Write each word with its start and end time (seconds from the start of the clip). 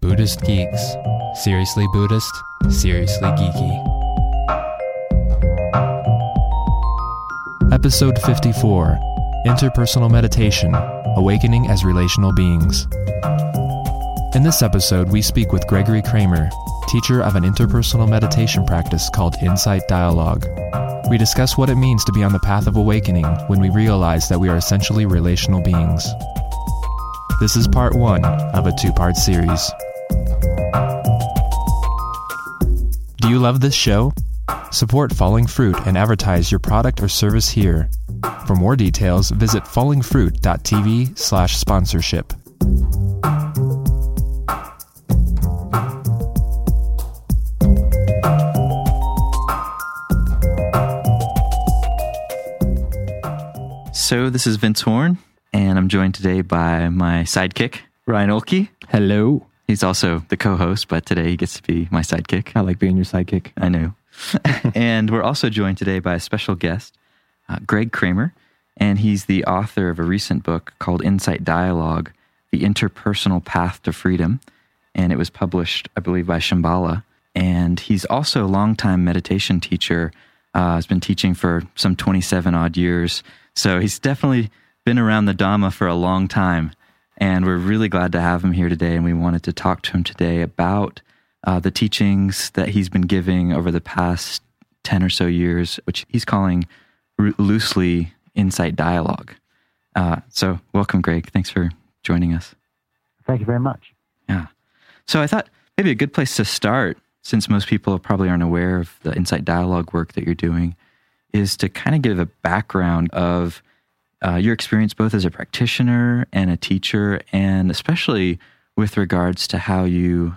Buddhist 0.00 0.42
Geeks. 0.42 0.96
Seriously 1.34 1.86
Buddhist, 1.92 2.32
seriously 2.70 3.28
geeky. 3.30 3.94
Episode 7.72 8.16
54 8.22 8.96
Interpersonal 9.46 10.08
Meditation 10.08 10.72
Awakening 11.16 11.68
as 11.68 11.84
Relational 11.84 12.32
Beings. 12.32 12.86
In 14.36 14.44
this 14.44 14.62
episode, 14.62 15.10
we 15.10 15.20
speak 15.22 15.52
with 15.52 15.66
Gregory 15.66 16.02
Kramer, 16.02 16.48
teacher 16.86 17.20
of 17.20 17.34
an 17.34 17.42
interpersonal 17.42 18.08
meditation 18.08 18.64
practice 18.64 19.10
called 19.10 19.34
Insight 19.42 19.82
Dialogue. 19.88 20.46
We 21.10 21.18
discuss 21.18 21.58
what 21.58 21.68
it 21.68 21.74
means 21.74 22.04
to 22.04 22.12
be 22.12 22.22
on 22.22 22.32
the 22.32 22.38
path 22.38 22.68
of 22.68 22.76
awakening 22.76 23.26
when 23.48 23.60
we 23.60 23.70
realize 23.70 24.28
that 24.28 24.38
we 24.38 24.48
are 24.48 24.56
essentially 24.56 25.04
relational 25.04 25.60
beings. 25.60 26.06
This 27.40 27.56
is 27.56 27.66
part 27.66 27.94
one 27.94 28.24
of 28.24 28.66
a 28.66 28.72
two 28.72 28.92
part 28.92 29.16
series. 29.16 29.70
Do 33.20 33.28
you 33.28 33.38
love 33.38 33.60
this 33.60 33.74
show? 33.74 34.12
Support 34.70 35.12
Falling 35.12 35.46
Fruit 35.46 35.76
and 35.86 35.98
advertise 35.98 36.50
your 36.50 36.60
product 36.60 37.02
or 37.02 37.08
service 37.08 37.48
here. 37.48 37.90
For 38.46 38.54
more 38.54 38.76
details, 38.76 39.30
visit 39.30 39.64
fallingfruit.tv 39.64 41.18
slash 41.18 41.56
sponsorship. 41.56 42.32
So 53.92 54.30
this 54.30 54.46
is 54.46 54.56
Vince 54.56 54.82
Horn, 54.82 55.18
and 55.54 55.78
I'm 55.78 55.88
joined 55.88 56.16
today 56.16 56.40
by 56.40 56.88
my 56.88 57.22
sidekick, 57.22 57.78
Ryan 58.06 58.30
Oelke. 58.30 58.68
Hello. 58.88 59.46
He's 59.68 59.84
also 59.84 60.24
the 60.28 60.36
co-host, 60.36 60.88
but 60.88 61.06
today 61.06 61.28
he 61.28 61.36
gets 61.36 61.54
to 61.54 61.62
be 61.62 61.86
my 61.92 62.00
sidekick. 62.00 62.50
I 62.56 62.60
like 62.60 62.80
being 62.80 62.96
your 62.96 63.04
sidekick. 63.04 63.52
I 63.56 63.68
know. 63.68 63.94
and 64.74 65.10
we're 65.10 65.22
also 65.22 65.48
joined 65.48 65.78
today 65.78 66.00
by 66.00 66.14
a 66.14 66.20
special 66.20 66.56
guest, 66.56 66.98
uh, 67.48 67.60
Greg 67.64 67.92
Kramer, 67.92 68.34
and 68.76 68.98
he's 68.98 69.26
the 69.26 69.44
author 69.44 69.90
of 69.90 70.00
a 70.00 70.02
recent 70.02 70.42
book 70.42 70.72
called 70.80 71.04
Insight 71.04 71.44
Dialogue: 71.44 72.10
The 72.50 72.62
Interpersonal 72.62 73.44
Path 73.44 73.80
to 73.84 73.92
Freedom, 73.92 74.40
and 74.92 75.12
it 75.12 75.18
was 75.18 75.30
published, 75.30 75.88
I 75.96 76.00
believe, 76.00 76.26
by 76.26 76.38
Shambhala. 76.38 77.04
And 77.36 77.78
he's 77.78 78.04
also 78.06 78.44
a 78.44 78.48
longtime 78.48 79.04
meditation 79.04 79.60
teacher. 79.60 80.12
Uh, 80.52 80.76
has 80.76 80.86
been 80.86 81.00
teaching 81.00 81.34
for 81.34 81.64
some 81.74 81.96
27 81.96 82.54
odd 82.54 82.76
years. 82.76 83.24
So 83.56 83.80
he's 83.80 83.98
definitely 83.98 84.50
been 84.84 84.98
around 84.98 85.24
the 85.24 85.34
Dhamma 85.34 85.72
for 85.72 85.86
a 85.86 85.94
long 85.94 86.28
time. 86.28 86.72
And 87.16 87.46
we're 87.46 87.56
really 87.56 87.88
glad 87.88 88.12
to 88.12 88.20
have 88.20 88.44
him 88.44 88.52
here 88.52 88.68
today. 88.68 88.96
And 88.96 89.04
we 89.04 89.14
wanted 89.14 89.42
to 89.44 89.52
talk 89.52 89.82
to 89.82 89.92
him 89.92 90.04
today 90.04 90.42
about 90.42 91.00
uh, 91.44 91.60
the 91.60 91.70
teachings 91.70 92.50
that 92.50 92.70
he's 92.70 92.88
been 92.88 93.02
giving 93.02 93.52
over 93.52 93.70
the 93.70 93.80
past 93.80 94.42
10 94.82 95.02
or 95.02 95.10
so 95.10 95.26
years, 95.26 95.78
which 95.84 96.04
he's 96.08 96.24
calling 96.24 96.66
loosely 97.38 98.12
Insight 98.34 98.76
Dialogue. 98.76 99.34
Uh, 99.94 100.16
so, 100.28 100.58
welcome, 100.72 101.00
Greg. 101.00 101.30
Thanks 101.30 101.50
for 101.50 101.70
joining 102.02 102.34
us. 102.34 102.54
Thank 103.26 103.40
you 103.40 103.46
very 103.46 103.60
much. 103.60 103.94
Yeah. 104.28 104.46
So, 105.06 105.22
I 105.22 105.28
thought 105.28 105.48
maybe 105.78 105.90
a 105.90 105.94
good 105.94 106.12
place 106.12 106.34
to 106.36 106.44
start, 106.44 106.98
since 107.22 107.48
most 107.48 107.68
people 107.68 107.96
probably 108.00 108.28
aren't 108.28 108.42
aware 108.42 108.78
of 108.78 108.98
the 109.02 109.14
Insight 109.14 109.44
Dialogue 109.44 109.92
work 109.92 110.14
that 110.14 110.24
you're 110.24 110.34
doing, 110.34 110.74
is 111.32 111.56
to 111.58 111.68
kind 111.68 111.94
of 111.94 112.02
give 112.02 112.18
a 112.18 112.26
background 112.26 113.10
of 113.12 113.62
uh, 114.26 114.36
your 114.36 114.54
experience 114.54 114.94
both 114.94 115.14
as 115.14 115.24
a 115.24 115.30
practitioner 115.30 116.26
and 116.32 116.50
a 116.50 116.56
teacher, 116.56 117.20
and 117.32 117.70
especially 117.70 118.38
with 118.76 118.96
regards 118.96 119.46
to 119.48 119.58
how 119.58 119.84
you 119.84 120.36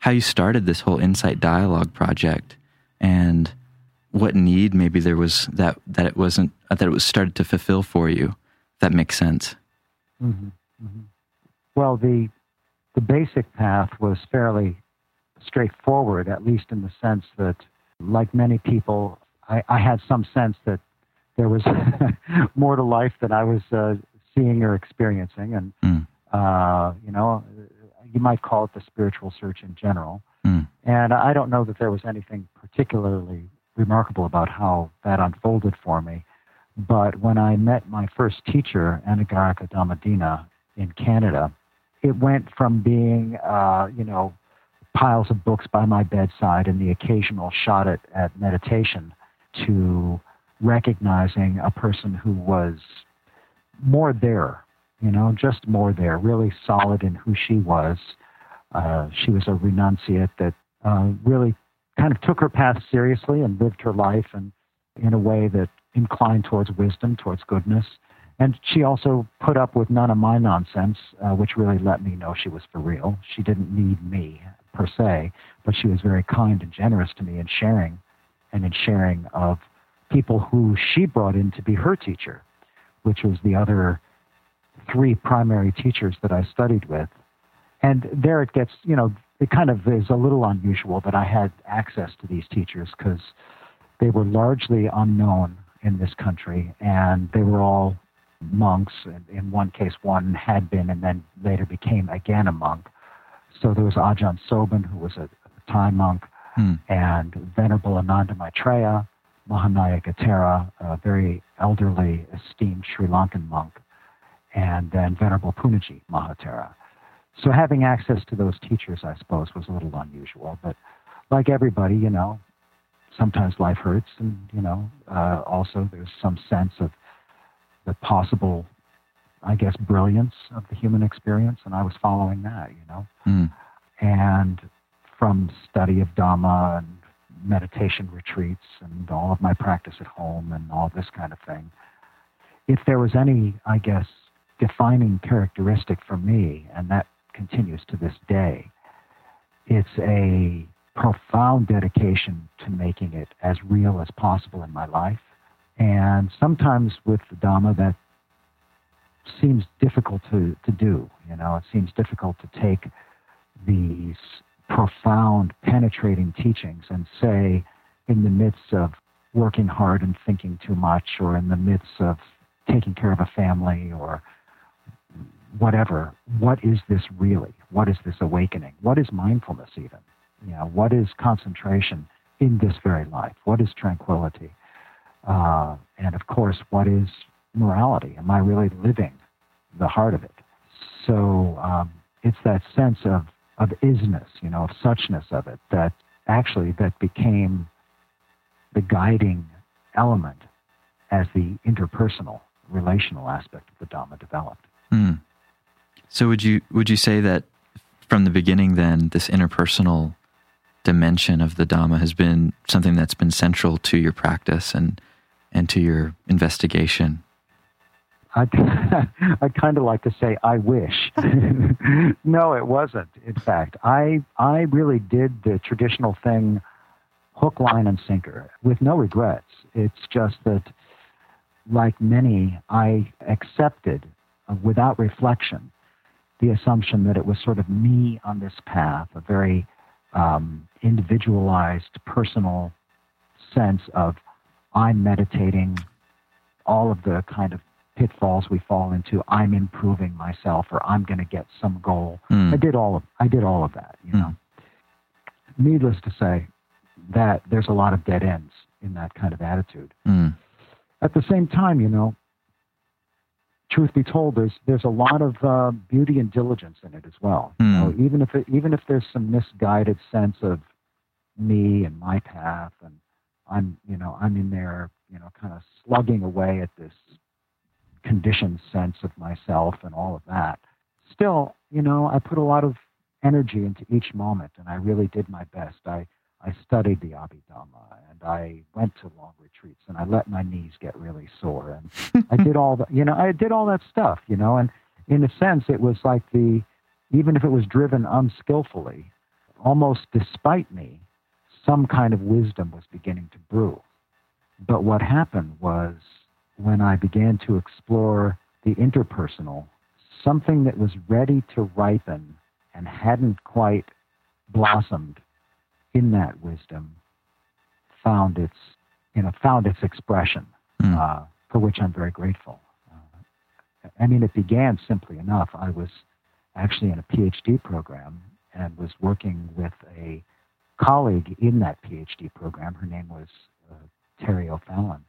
how 0.00 0.10
you 0.10 0.20
started 0.20 0.66
this 0.66 0.80
whole 0.80 0.98
Insight 0.98 1.40
Dialogue 1.40 1.92
project, 1.92 2.56
and 3.00 3.52
what 4.10 4.34
need 4.34 4.74
maybe 4.74 5.00
there 5.00 5.16
was 5.16 5.48
that 5.52 5.78
that 5.86 6.06
it 6.06 6.16
wasn't 6.16 6.52
that 6.70 6.82
it 6.82 6.90
was 6.90 7.04
started 7.04 7.34
to 7.36 7.44
fulfill 7.44 7.82
for 7.82 8.08
you. 8.08 8.34
That 8.80 8.92
makes 8.92 9.16
sense. 9.16 9.54
Mm-hmm. 10.22 10.48
Mm-hmm. 10.84 11.00
Well, 11.74 11.96
the 11.96 12.28
the 12.94 13.00
basic 13.00 13.52
path 13.54 13.90
was 14.00 14.18
fairly 14.32 14.76
straightforward, 15.46 16.28
at 16.28 16.44
least 16.44 16.66
in 16.70 16.82
the 16.82 16.90
sense 17.00 17.24
that, 17.36 17.56
like 18.00 18.34
many 18.34 18.58
people, 18.58 19.18
I, 19.48 19.62
I 19.68 19.78
had 19.78 20.00
some 20.08 20.26
sense 20.34 20.56
that 20.64 20.80
there 21.38 21.48
was 21.48 21.62
more 22.54 22.76
to 22.76 22.82
life 22.82 23.12
than 23.22 23.32
I 23.32 23.44
was 23.44 23.62
uh, 23.72 23.94
seeing 24.34 24.62
or 24.62 24.74
experiencing, 24.74 25.54
and 25.54 25.72
Mm. 25.82 26.06
uh, 26.32 26.92
you 27.06 27.12
know, 27.12 27.42
you 28.12 28.20
might 28.20 28.42
call 28.42 28.64
it 28.64 28.74
the 28.74 28.82
spiritual 28.82 29.32
search 29.40 29.62
in 29.62 29.74
general. 29.80 30.20
Mm. 30.44 30.68
And 30.84 31.14
I 31.14 31.32
don't 31.32 31.48
know 31.48 31.64
that 31.64 31.78
there 31.78 31.90
was 31.90 32.02
anything 32.06 32.48
particularly 32.60 33.44
remarkable 33.76 34.26
about 34.26 34.48
how 34.48 34.90
that 35.04 35.20
unfolded 35.20 35.74
for 35.82 36.02
me. 36.02 36.24
But 36.76 37.20
when 37.20 37.38
I 37.38 37.56
met 37.56 37.88
my 37.88 38.06
first 38.16 38.44
teacher, 38.44 39.02
Anagarika 39.08 39.68
Dhammadina, 39.70 40.46
in 40.76 40.92
Canada, 40.92 41.52
it 42.02 42.16
went 42.18 42.46
from 42.56 42.82
being, 42.82 43.36
uh, 43.44 43.88
you 43.96 44.04
know, 44.04 44.32
piles 44.94 45.26
of 45.30 45.44
books 45.44 45.66
by 45.70 45.84
my 45.84 46.02
bedside 46.02 46.66
and 46.66 46.80
the 46.80 46.90
occasional 46.90 47.50
shot 47.64 47.86
at, 47.88 48.00
at 48.14 48.38
meditation 48.40 49.12
to 49.66 50.20
recognizing 50.60 51.60
a 51.62 51.70
person 51.70 52.14
who 52.14 52.32
was 52.32 52.78
more 53.82 54.12
there, 54.12 54.64
you 55.00 55.10
know, 55.10 55.34
just 55.38 55.66
more 55.66 55.92
there, 55.92 56.18
really 56.18 56.52
solid 56.66 57.02
in 57.02 57.14
who 57.14 57.34
she 57.34 57.54
was. 57.54 57.96
Uh, 58.74 59.08
she 59.24 59.30
was 59.30 59.44
a 59.46 59.52
renunciate 59.52 60.30
that 60.38 60.54
uh, 60.84 61.10
really 61.24 61.54
kind 61.98 62.12
of 62.12 62.20
took 62.20 62.40
her 62.40 62.48
path 62.48 62.82
seriously 62.90 63.40
and 63.40 63.60
lived 63.60 63.80
her 63.80 63.92
life 63.92 64.26
and 64.32 64.52
in 65.02 65.14
a 65.14 65.18
way 65.18 65.48
that 65.48 65.68
inclined 65.94 66.44
towards 66.44 66.70
wisdom, 66.72 67.16
towards 67.16 67.42
goodness. 67.46 67.84
And 68.40 68.58
she 68.62 68.82
also 68.82 69.26
put 69.40 69.56
up 69.56 69.74
with 69.74 69.90
none 69.90 70.10
of 70.10 70.16
my 70.16 70.38
nonsense, 70.38 70.98
uh, 71.24 71.30
which 71.30 71.56
really 71.56 71.78
let 71.78 72.02
me 72.02 72.14
know 72.14 72.34
she 72.40 72.48
was 72.48 72.62
for 72.70 72.78
real. 72.78 73.18
She 73.34 73.42
didn't 73.42 73.72
need 73.74 74.02
me 74.08 74.40
per 74.72 74.86
se, 74.86 75.32
but 75.64 75.74
she 75.74 75.88
was 75.88 76.00
very 76.00 76.22
kind 76.22 76.62
and 76.62 76.70
generous 76.72 77.10
to 77.16 77.24
me 77.24 77.40
in 77.40 77.48
sharing 77.58 77.98
and 78.52 78.64
in 78.64 78.72
sharing 78.84 79.26
of 79.34 79.58
people 80.10 80.40
who 80.40 80.76
she 80.76 81.06
brought 81.06 81.34
in 81.34 81.50
to 81.52 81.62
be 81.62 81.74
her 81.74 81.96
teacher, 81.96 82.42
which 83.02 83.22
was 83.22 83.38
the 83.44 83.54
other 83.54 84.00
three 84.92 85.14
primary 85.14 85.72
teachers 85.72 86.16
that 86.22 86.32
I 86.32 86.44
studied 86.50 86.86
with. 86.86 87.08
And 87.82 88.08
there 88.12 88.42
it 88.42 88.52
gets, 88.52 88.72
you 88.84 88.96
know, 88.96 89.12
it 89.40 89.50
kind 89.50 89.70
of 89.70 89.86
is 89.86 90.10
a 90.10 90.16
little 90.16 90.44
unusual 90.44 91.00
that 91.04 91.14
I 91.14 91.24
had 91.24 91.52
access 91.66 92.10
to 92.20 92.26
these 92.26 92.44
teachers 92.50 92.88
because 92.96 93.20
they 94.00 94.10
were 94.10 94.24
largely 94.24 94.88
unknown 94.92 95.56
in 95.82 95.98
this 95.98 96.12
country 96.14 96.74
and 96.80 97.28
they 97.32 97.42
were 97.42 97.60
all 97.60 97.96
monks. 98.50 98.92
In 99.32 99.50
one 99.50 99.70
case, 99.70 99.92
one 100.02 100.34
had 100.34 100.68
been 100.70 100.90
and 100.90 101.02
then 101.02 101.24
later 101.44 101.66
became 101.66 102.08
again 102.08 102.46
a 102.48 102.52
monk. 102.52 102.88
So 103.60 103.74
there 103.74 103.84
was 103.84 103.94
Ajahn 103.94 104.38
Sobin, 104.48 104.84
who 104.84 104.98
was 104.98 105.16
a 105.16 105.28
Thai 105.70 105.90
monk, 105.90 106.24
Hmm. 106.54 106.74
and 106.88 107.34
Venerable 107.54 107.98
Ananda 107.98 108.34
Maitreya, 108.34 109.06
Mahanayaka 109.50 110.16
Thera, 110.18 110.70
a 110.80 110.96
very 111.02 111.42
elderly, 111.60 112.26
esteemed 112.32 112.84
Sri 112.94 113.06
Lankan 113.06 113.48
monk, 113.48 113.72
and 114.54 114.90
then 114.92 115.16
Venerable 115.18 115.52
Punnaji 115.52 116.00
Mahathera. 116.10 116.74
So 117.42 117.50
having 117.50 117.84
access 117.84 118.18
to 118.28 118.36
those 118.36 118.54
teachers, 118.68 119.00
I 119.04 119.16
suppose, 119.16 119.48
was 119.54 119.64
a 119.68 119.72
little 119.72 119.92
unusual. 119.94 120.58
But 120.62 120.76
like 121.30 121.48
everybody, 121.48 121.94
you 121.94 122.10
know, 122.10 122.40
sometimes 123.16 123.54
life 123.58 123.78
hurts, 123.78 124.08
and 124.18 124.36
you 124.52 124.60
know, 124.60 124.90
uh, 125.10 125.42
also 125.46 125.88
there's 125.92 126.08
some 126.20 126.38
sense 126.48 126.72
of 126.80 126.90
the 127.86 127.94
possible, 127.94 128.66
I 129.42 129.54
guess, 129.54 129.74
brilliance 129.76 130.34
of 130.54 130.64
the 130.68 130.76
human 130.76 131.02
experience, 131.02 131.60
and 131.64 131.74
I 131.74 131.82
was 131.82 131.94
following 132.02 132.42
that, 132.42 132.70
you 132.70 132.84
know 132.88 133.06
Mm. 133.26 133.50
and 134.00 134.60
from 135.18 135.50
study 135.68 136.00
of 136.00 136.08
Dhamma 136.16 136.78
and 136.78 136.98
meditation 137.44 138.08
retreats 138.12 138.64
and 138.80 139.10
all 139.10 139.32
of 139.32 139.40
my 139.40 139.54
practice 139.54 139.94
at 140.00 140.06
home 140.06 140.52
and 140.52 140.70
all 140.72 140.90
this 140.94 141.06
kind 141.16 141.32
of 141.32 141.38
thing. 141.46 141.70
If 142.66 142.80
there 142.86 142.98
was 142.98 143.12
any, 143.18 143.54
I 143.66 143.78
guess, 143.78 144.06
defining 144.60 145.20
characteristic 145.26 145.98
for 146.06 146.16
me, 146.16 146.66
and 146.74 146.90
that 146.90 147.06
continues 147.32 147.80
to 147.88 147.96
this 147.96 148.14
day, 148.28 148.70
it's 149.66 149.88
a 149.98 150.66
profound 150.96 151.68
dedication 151.68 152.48
to 152.64 152.70
making 152.70 153.12
it 153.12 153.28
as 153.42 153.56
real 153.64 154.00
as 154.00 154.08
possible 154.16 154.62
in 154.62 154.72
my 154.72 154.86
life. 154.86 155.20
And 155.78 156.30
sometimes 156.40 156.92
with 157.04 157.20
the 157.30 157.36
Dhamma, 157.36 157.76
that 157.76 157.94
seems 159.40 159.64
difficult 159.80 160.22
to, 160.30 160.56
to 160.64 160.72
do. 160.72 161.08
You 161.28 161.36
know, 161.36 161.56
it 161.56 161.64
seems 161.72 161.90
difficult 161.96 162.36
to 162.40 162.60
take 162.60 162.90
these 163.66 164.16
profound, 164.68 165.52
penetrating 165.62 166.34
teachings 166.36 166.84
and 166.90 167.06
say, 167.20 167.64
in 168.08 168.24
the 168.24 168.30
midst 168.30 168.72
of 168.72 168.92
working 169.34 169.66
hard 169.66 170.02
and 170.02 170.16
thinking 170.26 170.58
too 170.66 170.74
much, 170.74 171.04
or 171.20 171.36
in 171.36 171.48
the 171.48 171.56
midst 171.56 172.00
of 172.00 172.16
taking 172.70 172.94
care 172.94 173.12
of 173.12 173.20
a 173.20 173.30
family, 173.36 173.92
or 173.92 174.22
whatever, 175.58 176.14
what 176.38 176.58
is 176.62 176.78
this 176.88 177.02
really? 177.18 177.52
What 177.70 177.88
is 177.88 177.96
this 178.04 178.14
awakening? 178.20 178.74
What 178.82 178.98
is 178.98 179.06
mindfulness 179.12 179.70
even? 179.76 179.98
You 180.46 180.52
know, 180.52 180.70
what 180.72 180.92
is 180.92 181.08
concentration 181.18 182.06
in 182.40 182.58
this 182.58 182.74
very 182.84 183.04
life? 183.06 183.34
What 183.44 183.60
is 183.60 183.68
tranquility? 183.76 184.50
Uh, 185.26 185.76
and 185.98 186.14
of 186.14 186.26
course, 186.26 186.56
what 186.70 186.86
is 186.86 187.08
morality? 187.54 188.14
Am 188.18 188.30
I 188.30 188.38
really 188.38 188.70
living 188.82 189.12
the 189.78 189.88
heart 189.88 190.14
of 190.14 190.22
it? 190.22 190.30
So 191.06 191.58
um, 191.62 191.92
it's 192.22 192.36
that 192.44 192.62
sense 192.76 192.98
of, 193.04 193.26
of 193.58 193.70
isness, 193.82 194.28
you 194.40 194.50
know, 194.50 194.64
of 194.64 194.70
suchness 194.82 195.30
of 195.32 195.46
it 195.46 195.58
that 195.70 195.92
actually 196.26 196.72
that 196.78 196.98
became 196.98 197.68
the 198.74 198.80
guiding 198.80 199.46
element 199.96 200.42
as 201.10 201.26
the 201.34 201.58
interpersonal, 201.66 202.40
relational 202.68 203.28
aspect 203.28 203.68
of 203.70 203.78
the 203.78 203.94
Dhamma 203.94 204.18
developed. 204.18 204.64
Mm. 204.92 205.20
So 206.08 206.28
would 206.28 206.42
you 206.42 206.60
would 206.70 206.88
you 206.88 206.96
say 206.96 207.20
that 207.20 207.44
from 208.08 208.24
the 208.24 208.30
beginning 208.30 208.74
then 208.74 209.08
this 209.10 209.28
interpersonal 209.28 210.14
dimension 210.84 211.40
of 211.40 211.56
the 211.56 211.66
Dhamma 211.66 211.98
has 211.98 212.14
been 212.14 212.52
something 212.68 212.94
that's 212.94 213.14
been 213.14 213.30
central 213.30 213.76
to 213.78 213.98
your 213.98 214.12
practice 214.12 214.74
and 214.74 215.00
and 215.52 215.68
to 215.70 215.80
your 215.80 216.14
investigation? 216.28 217.22
I'd, 218.34 218.48
I'd 219.40 219.54
kind 219.54 219.78
of 219.78 219.84
like 219.84 220.02
to 220.02 220.14
say, 220.20 220.36
I 220.42 220.58
wish. 220.58 221.12
no, 222.24 222.52
it 222.54 222.66
wasn't. 222.66 223.08
In 223.26 223.34
fact, 223.34 223.76
I 223.82 224.20
I 224.36 224.60
really 224.70 224.98
did 224.98 225.42
the 225.44 225.60
traditional 225.64 226.16
thing, 226.22 226.60
hook, 227.34 227.60
line, 227.60 227.86
and 227.86 228.00
sinker, 228.06 228.50
with 228.62 228.80
no 228.80 228.96
regrets. 228.96 229.46
It's 229.74 230.06
just 230.10 230.36
that, 230.44 230.62
like 231.70 232.00
many, 232.00 232.58
I 232.68 233.12
accepted 233.26 234.06
uh, 234.48 234.56
without 234.62 234.98
reflection 234.98 235.72
the 236.40 236.50
assumption 236.50 237.04
that 237.04 237.16
it 237.16 237.26
was 237.26 237.36
sort 237.42 237.58
of 237.58 237.68
me 237.68 238.20
on 238.24 238.38
this 238.38 238.52
path, 238.64 239.08
a 239.14 239.20
very 239.20 239.66
um, 240.12 240.68
individualized, 240.82 241.98
personal 242.06 242.72
sense 243.54 243.82
of 243.94 244.14
I'm 244.74 245.02
meditating, 245.02 245.78
all 246.66 246.92
of 246.92 247.02
the 247.02 247.24
kind 247.26 247.52
of 247.52 247.60
pitfalls 247.98 248.44
we 248.50 248.60
fall 248.68 248.92
into. 248.92 249.22
I'm 249.28 249.54
improving 249.54 250.14
myself, 250.14 250.66
or 250.70 250.84
I'm 250.86 251.04
going 251.04 251.18
to 251.18 251.24
get 251.24 251.46
some 251.60 251.80
goal. 251.82 252.20
Mm. 252.30 252.54
I 252.54 252.56
did 252.56 252.74
all 252.74 252.96
of 252.96 253.02
I 253.18 253.26
did 253.26 253.42
all 253.42 253.64
of 253.64 253.72
that. 253.74 253.98
You 254.04 254.12
mm. 254.12 254.20
know, 254.20 254.36
needless 255.58 255.96
to 256.04 256.14
say, 256.18 256.46
that 257.14 257.42
there's 257.50 257.66
a 257.68 257.72
lot 257.72 257.92
of 257.92 258.04
dead 258.04 258.22
ends 258.22 258.52
in 258.82 258.94
that 258.94 259.14
kind 259.14 259.32
of 259.32 259.42
attitude. 259.42 259.92
Mm. 260.06 260.36
At 261.02 261.14
the 261.14 261.22
same 261.28 261.48
time, 261.48 261.80
you 261.80 261.88
know, 261.88 262.14
truth 263.70 263.92
be 263.94 264.04
told, 264.04 264.36
there's 264.36 264.54
there's 264.66 264.84
a 264.84 264.88
lot 264.88 265.20
of 265.20 265.34
uh, 265.42 265.72
beauty 265.90 266.20
and 266.20 266.30
diligence 266.30 266.78
in 266.84 266.94
it 266.94 267.04
as 267.04 267.14
well. 267.20 267.54
Mm. 267.60 267.64
You 267.64 267.78
know, 267.78 267.90
hmm. 267.90 268.06
even 268.06 268.22
if 268.22 268.34
it, 268.34 268.44
even 268.52 268.72
if 268.72 268.80
there's 268.88 269.04
some 269.12 269.30
misguided 269.30 269.98
sense 270.12 270.36
of 270.42 270.60
me 271.36 271.84
and 271.84 271.98
my 271.98 272.20
path, 272.20 272.72
and 272.84 272.94
I'm 273.50 273.76
you 273.88 273.96
know 273.96 274.16
I'm 274.20 274.36
in 274.36 274.50
there 274.50 274.90
you 275.12 275.18
know 275.18 275.30
kind 275.40 275.52
of 275.52 275.62
slugging 275.84 276.22
away 276.22 276.60
at 276.60 276.70
this 276.78 276.92
conditioned 278.04 278.60
sense 278.72 278.96
of 279.02 279.10
myself 279.16 279.76
and 279.82 279.94
all 279.94 280.14
of 280.14 280.22
that. 280.28 280.58
Still, 281.12 281.54
you 281.70 281.82
know, 281.82 282.10
I 282.12 282.18
put 282.18 282.38
a 282.38 282.42
lot 282.42 282.64
of 282.64 282.76
energy 283.24 283.58
into 283.58 283.84
each 283.90 284.14
moment, 284.14 284.52
and 284.58 284.68
I 284.68 284.74
really 284.74 285.08
did 285.08 285.28
my 285.28 285.44
best. 285.44 285.78
I 285.86 286.06
I 286.40 286.54
studied 286.64 287.00
the 287.00 287.10
Abhidhamma 287.10 287.98
and 288.10 288.22
I 288.22 288.62
went 288.74 288.94
to 289.00 289.10
long 289.18 289.32
retreats 289.40 289.82
and 289.88 289.96
I 289.96 290.04
let 290.04 290.28
my 290.28 290.42
knees 290.42 290.72
get 290.80 290.96
really 290.96 291.28
sore 291.40 291.80
and 292.14 292.24
I 292.30 292.36
did 292.36 292.56
all 292.56 292.76
the 292.76 292.86
you 292.90 293.04
know 293.04 293.14
I 293.14 293.32
did 293.32 293.50
all 293.52 293.66
that 293.66 293.80
stuff 293.90 294.20
you 294.28 294.36
know 294.36 294.56
and 294.56 294.70
in 295.08 295.24
a 295.24 295.28
sense 295.38 295.64
it 295.68 295.80
was 295.80 295.96
like 296.04 296.22
the 296.32 296.62
even 297.12 297.36
if 297.36 297.44
it 297.44 297.50
was 297.50 297.66
driven 297.66 298.06
unskillfully 298.06 299.10
almost 299.64 300.06
despite 300.12 300.70
me 300.70 301.00
some 301.66 301.86
kind 301.86 302.14
of 302.14 302.20
wisdom 302.20 302.70
was 302.70 302.84
beginning 302.92 303.28
to 303.32 303.38
brew 303.50 303.80
but 304.64 304.84
what 304.84 305.02
happened 305.02 305.56
was 305.60 305.96
when 306.58 306.80
I 306.80 306.96
began 306.96 307.38
to 307.46 307.56
explore 307.56 308.38
the 308.64 308.74
interpersonal 308.74 309.66
something 310.22 310.64
that 310.64 310.76
was 310.76 310.90
ready 311.06 311.42
to 311.54 311.70
ripen 311.76 312.36
and 312.74 312.86
hadn't 312.86 313.42
quite 313.44 313.84
blossomed 314.48 315.20
in 315.94 316.10
that 316.10 316.40
wisdom 316.42 316.94
found 318.02 318.38
its 318.38 318.56
you 319.14 319.22
know 319.22 319.32
found 319.42 319.66
its 319.66 319.78
expression 319.82 320.46
mm. 320.82 320.96
uh, 320.96 321.24
for 321.50 321.58
which 321.58 321.78
I'm 321.80 321.92
very 321.92 322.10
grateful. 322.10 322.60
Uh, 322.90 323.88
I 324.00 324.06
mean, 324.06 324.22
it 324.22 324.34
began 324.34 324.78
simply 324.86 325.18
enough. 325.18 325.50
I 325.54 325.70
was 325.70 325.88
actually 326.56 326.90
in 326.90 326.98
a 326.98 327.16
PhD 327.16 327.62
program 327.62 328.20
and 328.52 328.76
was 328.76 328.90
working 329.00 329.48
with 329.56 329.72
a 329.96 330.22
colleague 330.80 331.34
in 331.40 331.60
that 331.60 331.78
PhD 331.82 332.32
program. 332.34 332.74
Her 332.74 332.86
name 332.86 333.08
was 333.08 333.28
uh, 333.70 334.24
Terry 334.24 334.48
O'Fallon. 334.48 335.04